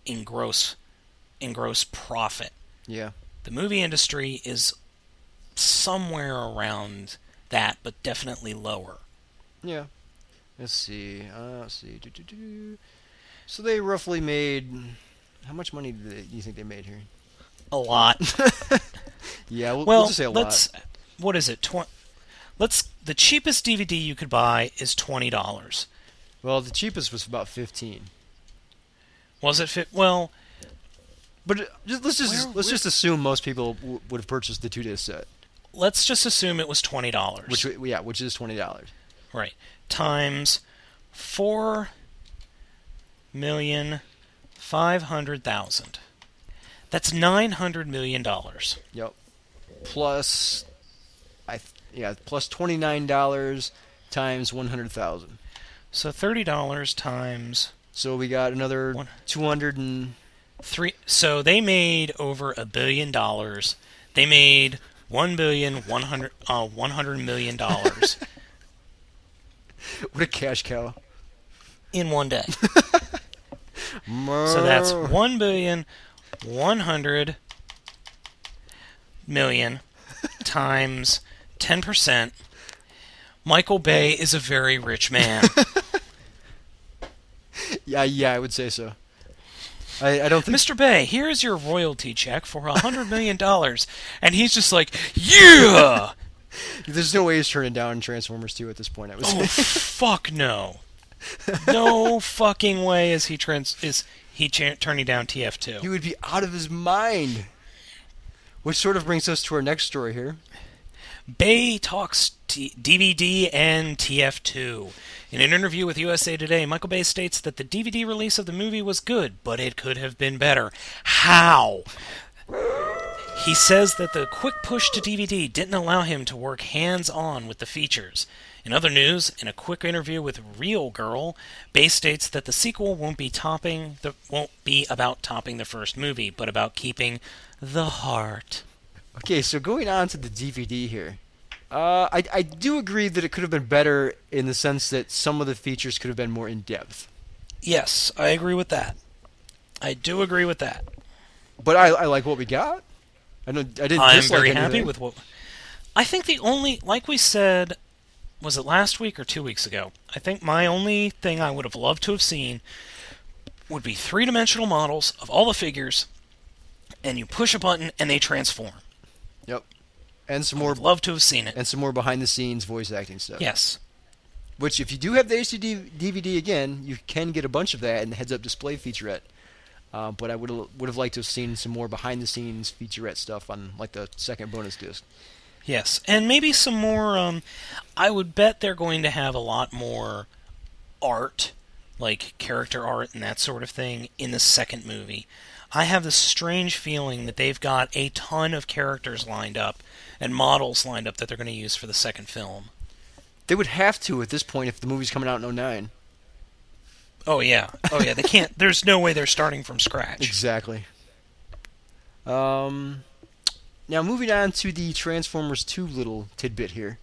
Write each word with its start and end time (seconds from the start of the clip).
in 0.07 0.23
gross 0.23 0.77
in 1.41 1.53
gross 1.53 1.83
profit. 1.83 2.53
Yeah. 2.87 3.11
The 3.43 3.51
movie 3.51 3.83
industry 3.83 4.41
is 4.45 4.73
somewhere 5.57 6.37
around 6.39 7.17
that, 7.49 7.79
but 7.83 8.01
definitely 8.05 8.55
lower. 8.55 8.99
Yeah. 9.65 9.87
Let's 10.57 10.73
see. 10.73 11.23
Uh, 11.37 11.63
let's 11.63 11.75
see. 11.75 11.99
Do, 12.01 12.11
do, 12.11 12.23
do. 12.23 12.79
So 13.47 13.61
they 13.65 13.81
roughly 13.81 14.21
made. 14.21 14.71
How 15.47 15.53
much 15.53 15.73
money 15.73 15.93
do, 15.93 16.09
they, 16.09 16.23
do 16.23 16.37
you 16.37 16.43
think 16.43 16.57
they 16.57 16.63
made 16.63 16.85
here? 16.87 17.01
A 17.71 17.77
lot. 17.79 18.17
Yeah, 19.49 19.73
we'll, 19.75 19.85
Well, 19.87 19.99
we'll 20.01 20.07
just 20.07 20.17
say 20.17 20.25
a 20.25 20.31
let's. 20.31 20.73
lot. 20.73 20.83
What 21.19 21.37
is 21.37 21.49
it? 21.49 21.61
Tw- 21.63 21.87
let's. 22.59 22.83
The 23.05 23.13
cheapest 23.15 23.65
DVD 23.67 24.01
you 24.01 24.15
could 24.15 24.31
buy 24.31 24.71
is 24.79 24.95
twenty 24.95 25.31
dollars. 25.31 25.87
Well, 26.43 26.61
the 26.61 26.71
cheapest 26.71 27.13
was 27.13 27.27
about 27.27 27.49
fifteen. 27.49 28.05
Was 29.43 29.61
it? 29.61 29.69
Fit? 29.69 29.89
Well, 29.93 30.33
But 31.47 31.61
uh, 31.61 31.65
just, 31.87 32.05
let's 32.05 32.19
just 32.19 32.47
Where- 32.47 32.55
let's 32.55 32.69
where- 32.69 32.73
just 32.75 32.87
assume 32.87 33.21
most 33.21 33.45
people 33.45 33.75
w- 33.75 34.01
would 34.11 34.21
have 34.23 34.27
purchased 34.27 34.63
the 34.63 34.69
two 34.71 34.83
disc 34.83 35.05
set, 35.07 35.27
let's 35.75 36.05
just 36.05 36.25
assume 36.27 36.59
it 36.59 36.69
was 36.69 36.81
twenty 36.83 37.11
dollars. 37.11 37.49
which 37.49 37.65
yeah, 37.65 38.01
which 38.01 38.21
is 38.21 38.33
twenty 38.35 38.57
dollars. 38.57 38.89
Right. 39.35 39.55
Times 39.89 40.61
four 41.13 41.91
million 43.33 44.01
five 44.73 45.03
hundred 45.03 45.45
thousand. 45.45 45.99
That's 46.89 47.13
nine 47.13 47.53
hundred 47.53 47.89
million 47.89 48.23
dollars. 48.23 48.79
Yep. 48.95 49.13
Plus, 49.85 50.65
I 51.47 51.59
th- 51.59 51.73
yeah, 51.93 52.15
plus 52.25 52.49
twenty 52.49 52.79
nine 52.79 53.07
dollars 53.07 53.71
times 54.11 54.51
one 54.51 54.69
hundred 54.69 54.91
thousand. 54.91 55.37
So 55.91 56.11
thirty 56.11 56.43
dollars 56.43 56.95
times 56.95 57.73
So 57.93 58.17
we 58.17 58.29
got 58.29 58.53
another 58.53 58.95
One- 58.95 59.09
two 59.27 59.43
hundred 59.43 59.77
and 59.77 60.15
three. 60.63 60.95
So 61.05 61.43
they 61.43 61.61
made 61.61 62.13
over 62.19 62.55
a 62.57 62.65
billion 62.65 63.13
dollars. 63.13 63.77
They 64.15 64.25
made 64.25 64.79
one 65.11 65.37
billion 65.37 65.83
one 65.83 66.03
hundred 66.05 66.31
uh, 66.49 66.67
one 66.67 66.93
hundred 66.93 67.19
million 67.19 67.59
dollars 67.59 68.17
what 70.15 70.25
a 70.25 70.27
cash 70.27 70.63
cow. 70.63 70.95
in 71.93 72.09
one 72.09 72.31
day. 72.31 72.45
So 74.07 74.63
that's 74.63 74.93
one 74.93 75.39
billion 75.39 75.87
one 76.45 76.81
hundred 76.81 77.37
million 79.27 79.81
times 80.45 81.21
ten 81.59 81.83
percent. 81.83 82.33
Michael 83.45 83.79
Bay 83.79 84.13
is 84.13 84.35
a 84.35 84.39
very 84.39 84.79
rich 84.79 85.11
man. 85.11 85.45
yeah, 87.85 88.05
yeah, 88.05 88.33
I 88.33 88.39
would 88.39 88.53
say 88.53 88.69
so. 88.69 88.93
I, 90.01 90.23
I 90.23 90.29
don't 90.29 90.45
think 90.45 90.57
Mr. 90.57 90.77
Bay, 90.77 91.05
here 91.05 91.29
is 91.29 91.43
your 91.43 91.57
royalty 91.57 92.15
check 92.15 92.47
for 92.47 92.67
a 92.67 92.79
hundred 92.79 93.11
million 93.11 93.37
dollars, 93.37 93.87
and 94.21 94.35
he's 94.35 94.53
just 94.53 94.73
like, 94.73 94.91
yeah. 95.15 96.13
there's 96.87 97.15
no 97.15 97.25
way 97.25 97.37
he's 97.37 97.49
turning 97.49 97.73
down 97.73 98.01
Transformers 98.01 98.55
2 98.55 98.69
at 98.69 98.77
this 98.77 98.89
point. 98.89 99.13
I 99.13 99.17
would 99.17 99.25
Oh 99.27 99.47
fuck 99.47 100.33
no. 100.33 100.81
No 101.67 102.21
fucking 102.21 102.85
way 102.85 103.13
is 103.13 103.27
he 103.27 103.37
trans 103.37 103.77
is 103.83 104.05
he 104.33 104.49
cha- 104.49 104.75
turning 104.81 105.05
down 105.05 105.27
TF2. 105.27 105.81
he 105.81 105.89
would 105.89 106.03
be 106.03 106.15
out 106.23 106.43
of 106.43 106.53
his 106.53 106.69
mind. 106.71 107.47
Which 108.63 108.77
sort 108.77 108.97
of 108.97 109.07
brings 109.07 109.29
us 109.29 109.43
to 109.45 109.57
our 109.57 109.63
next 109.63 109.85
story 109.85 110.13
here. 110.13 110.37
Bay 111.39 111.79
talks 111.79 112.33
t- 112.49 112.75
DVD 112.81 113.49
and 113.53 113.99
TF2. 113.99 114.93
In 115.31 115.41
an 115.41 115.53
interview 115.53 115.85
with 115.87 115.99
USA 115.99 116.37
Today, 116.37 116.65
Michael 116.67 116.89
Bay 116.89 117.03
states 117.03 117.41
that 117.41 117.57
the 117.57 117.65
DVD 117.65 118.07
release 118.07 118.39
of 118.39 118.47
the 118.47 118.53
movie 118.53 118.83
was 118.83 119.01
good, 119.01 119.37
but 119.43 119.59
it 119.61 119.77
could 119.77 119.97
have 119.97 120.17
been 120.19 120.39
better. 120.39 120.71
How? 121.05 121.83
He 123.45 123.55
says 123.55 123.97
that 123.97 124.13
the 124.13 124.27
quick 124.27 124.55
push 124.63 124.91
to 124.91 125.01
DVD 125.01 125.53
didn't 125.53 125.75
allow 125.75 126.03
him 126.03 126.25
to 126.27 126.37
work 126.37 126.61
hands 126.61 127.09
on 127.11 127.47
with 127.49 127.59
the 127.59 127.67
features. 127.67 128.27
In 128.65 128.73
other 128.73 128.91
news, 128.91 129.33
in 129.41 129.49
a 129.49 129.53
quick 129.53 129.85
interview 129.85 130.23
with 130.23 130.41
Real 130.57 130.91
Girl, 130.91 131.37
Bay 131.73 131.89
states 131.89 132.29
that 132.29 132.45
the 132.45 132.53
sequel 132.53 132.95
won't 132.95 133.17
be 133.17 133.29
topping 133.29 133.97
the 134.03 134.15
won't 134.31 134.51
be 134.65 134.87
about 134.89 135.23
topping 135.23 135.57
the 135.57 135.65
first 135.65 135.97
movie, 135.97 136.31
but 136.31 136.49
about 136.49 136.77
keeping 136.77 137.19
the 137.61 137.87
heart. 137.87 138.63
Okay, 139.17 139.43
so 139.43 139.59
going 139.59 139.89
on 139.89 140.07
to 140.09 140.17
the 140.17 140.29
DVD 140.29 140.87
here. 140.87 141.19
Uh, 141.73 142.09
I, 142.13 142.23
I 142.33 142.43
do 142.43 142.79
agree 142.79 143.09
that 143.09 143.25
it 143.25 143.31
could 143.31 143.43
have 143.43 143.51
been 143.51 143.65
better 143.65 144.15
in 144.31 144.47
the 144.47 144.55
sense 144.55 144.91
that 144.91 145.11
some 145.11 145.41
of 145.41 145.47
the 145.47 145.55
features 145.55 145.99
could 145.99 146.09
have 146.09 146.17
been 146.17 146.31
more 146.31 146.49
in 146.49 146.61
depth. 146.61 147.09
Yes, 147.63 148.13
I 148.17 148.29
agree 148.29 148.55
with 148.55 148.69
that. 148.69 148.97
I 149.81 149.95
do 149.95 150.23
agree 150.23 150.45
with 150.45 150.59
that. 150.59 150.85
But 151.63 151.77
I, 151.77 151.89
I 151.89 152.05
like 152.07 152.27
what 152.27 152.39
we 152.39 152.45
got. 152.45 152.85
I 153.47 153.53
don't. 153.53 153.81
I 153.81 153.89
didn't. 153.89 154.01
I'm 154.01 154.23
very 154.23 154.53
happy 154.53 154.83
with 154.83 155.01
what. 155.01 155.15
I 155.97 156.05
think 156.05 156.27
the 156.27 156.39
only, 156.39 156.81
like 156.85 157.09
we 157.09 157.17
said, 157.17 157.77
was 158.43 158.57
it 158.57 158.67
last 158.67 159.01
week 159.01 159.19
or 159.19 159.25
two 159.25 159.43
weeks 159.43 159.67
ago? 159.67 159.93
I 160.15 160.19
think 160.19 160.43
my 160.43 160.67
only 160.67 161.11
thing 161.11 161.41
I 161.41 161.51
would 161.51 161.65
have 161.65 161.77
loved 161.77 162.03
to 162.05 162.13
have 162.13 162.23
seen 162.23 162.61
would 163.69 163.83
be 163.83 163.95
three 163.95 164.27
dimensional 164.27 164.67
models 164.67 165.15
of 165.21 165.31
all 165.31 165.47
the 165.47 165.55
figures, 165.55 166.07
and 167.05 167.19
you 167.19 167.25
push 167.25 167.55
a 167.55 167.59
button 167.59 167.93
and 167.99 168.11
they 168.11 168.19
transform. 168.19 168.75
Yep. 169.47 169.65
And 170.29 170.45
some 170.45 170.59
more 170.59 170.75
love 170.75 171.01
to 171.03 171.13
have 171.13 171.23
seen 171.23 171.47
it. 171.47 171.55
and 171.57 171.67
some 171.67 171.81
more 171.81 171.93
behind 171.93 172.21
the 172.21 172.27
scenes 172.27 172.65
voice 172.65 172.91
acting 172.93 173.19
stuff. 173.19 173.41
Yes. 173.41 173.79
Which, 174.59 174.81
if 174.81 174.93
you 174.93 174.99
do 174.99 175.15
have 175.15 175.29
the 175.29 175.37
HD 175.37 175.91
DVD 175.91 176.37
again, 176.37 176.83
you 176.85 176.99
can 177.07 177.33
get 177.33 177.45
a 177.45 177.49
bunch 177.49 177.75
of 177.75 177.81
that 177.81 178.03
in 178.03 178.11
the 178.11 178.17
heads-up 178.17 178.43
display 178.43 178.77
featurette. 178.77 179.21
Uh, 179.93 180.11
but 180.11 180.31
I 180.31 180.37
would 180.37 180.51
would 180.51 180.89
have 180.89 180.97
liked 180.97 181.15
to 181.15 181.21
have 181.21 181.27
seen 181.27 181.55
some 181.55 181.73
more 181.73 181.87
behind 181.87 182.23
the 182.23 182.27
scenes 182.27 182.73
featurette 182.73 183.19
stuff 183.19 183.51
on 183.51 183.73
like 183.79 183.93
the 183.93 184.09
second 184.17 184.51
bonus 184.51 184.77
disc. 184.77 185.05
Yes, 185.65 186.01
and 186.07 186.27
maybe 186.27 186.53
some 186.53 186.75
more. 186.75 187.17
Um, 187.17 187.43
I 187.97 188.11
would 188.11 188.35
bet 188.35 188.61
they're 188.61 188.75
going 188.75 189.03
to 189.03 189.11
have 189.11 189.35
a 189.35 189.39
lot 189.39 189.73
more 189.73 190.27
art, 191.01 191.53
like 191.99 192.35
character 192.39 192.87
art 192.87 193.11
and 193.15 193.23
that 193.23 193.39
sort 193.39 193.63
of 193.63 193.71
thing, 193.71 194.09
in 194.19 194.31
the 194.31 194.39
second 194.39 194.87
movie. 194.87 195.27
I 195.75 195.85
have 195.85 196.05
this 196.05 196.17
strange 196.17 196.77
feeling 196.77 197.27
that 197.27 197.37
they've 197.37 197.59
got 197.59 197.89
a 197.95 198.11
ton 198.11 198.53
of 198.53 198.67
characters 198.67 199.27
lined 199.27 199.57
up 199.57 199.83
and 200.21 200.35
models 200.35 200.85
lined 200.85 201.09
up 201.09 201.17
that 201.17 201.29
they're 201.29 201.37
going 201.37 201.47
to 201.47 201.53
use 201.53 201.75
for 201.77 201.87
the 201.87 201.95
second 201.95 202.29
film. 202.29 202.67
They 203.47 203.55
would 203.55 203.69
have 203.69 203.99
to 204.01 204.23
at 204.23 204.29
this 204.29 204.43
point 204.43 204.69
if 204.69 204.81
the 204.81 204.87
movie's 204.87 205.11
coming 205.11 205.29
out 205.29 205.43
in 205.43 205.55
09. 205.55 205.91
Oh 207.27 207.41
yeah, 207.41 207.71
oh 207.91 208.01
yeah. 208.01 208.15
They 208.15 208.23
can't. 208.23 208.53
There's 208.59 208.85
no 208.85 208.99
way 208.99 209.13
they're 209.13 209.27
starting 209.27 209.63
from 209.63 209.79
scratch. 209.79 210.27
Exactly. 210.27 210.85
Um, 212.27 213.05
now 213.93 214.03
moving 214.03 214.31
on 214.31 214.53
to 214.53 214.73
the 214.73 214.95
Transformers 214.95 215.63
2 215.65 215.87
little 215.87 216.29
tidbit 216.39 216.71
here. 216.71 216.99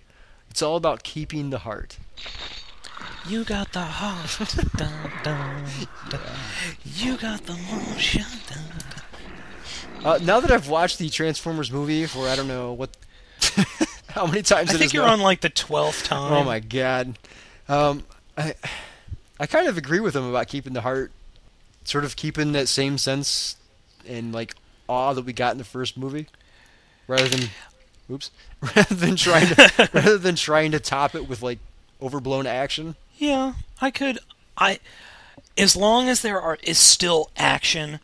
It's 0.50 0.64
all 0.64 0.76
about 0.76 1.04
keeping 1.04 1.52
the 1.52 1.60
heart. 1.60 2.00
You 3.28 3.44
got 3.44 3.74
the 3.74 3.82
heart. 3.82 4.56
dun, 4.76 5.00
dun, 5.24 5.66
dun. 6.10 6.20
You 6.84 7.16
got 7.18 7.46
the 7.46 7.54
motion. 7.54 8.26
Uh, 10.04 10.18
now 10.24 10.40
that 10.40 10.50
I've 10.50 10.68
watched 10.68 10.98
the 10.98 11.10
Transformers 11.10 11.72
movie 11.72 12.08
for 12.08 12.28
I 12.28 12.36
don't 12.36 12.48
know 12.48 12.74
what, 12.74 12.90
how 14.10 14.26
many 14.26 14.42
times 14.42 14.74
I 14.74 14.78
think 14.78 14.92
you're 14.92 15.06
now. 15.06 15.14
on 15.14 15.20
like 15.20 15.42
the 15.42 15.50
twelfth 15.50 16.06
time. 16.06 16.34
Oh 16.34 16.44
my 16.44 16.60
god. 16.60 17.20
Um, 17.68 18.04
I 18.36 18.56
I 19.40 19.46
kind 19.46 19.68
of 19.68 19.78
agree 19.78 20.00
with 20.00 20.16
him 20.16 20.28
about 20.28 20.48
keeping 20.48 20.74
the 20.74 20.82
heart, 20.82 21.12
sort 21.84 22.04
of 22.04 22.16
keeping 22.16 22.54
that 22.54 22.68
same 22.68 22.98
sense 22.98 23.58
and 24.08 24.34
like 24.34 24.56
awe 24.88 25.14
that 25.14 25.26
we 25.26 25.34
got 25.34 25.52
in 25.52 25.60
the 25.60 25.64
first 25.64 25.98
movie, 25.98 26.28
rather 27.10 27.28
than, 27.28 27.50
oops, 28.10 28.32
rather 28.76 28.96
than 28.96 29.16
trying 29.18 29.48
to 29.48 29.90
rather 29.92 30.18
than 30.18 30.36
trying 30.36 30.72
to 30.72 30.80
top 30.80 31.16
it 31.16 31.28
with 31.28 31.42
like 31.42 31.60
overblown 32.02 32.48
action. 32.48 32.96
Yeah, 33.18 33.54
I 33.82 33.92
could. 33.92 34.20
I, 34.58 34.80
as 35.58 35.76
long 35.76 36.08
as 36.08 36.22
there 36.22 36.40
are 36.40 36.58
is 36.64 36.78
still 36.78 37.32
action, 37.36 38.00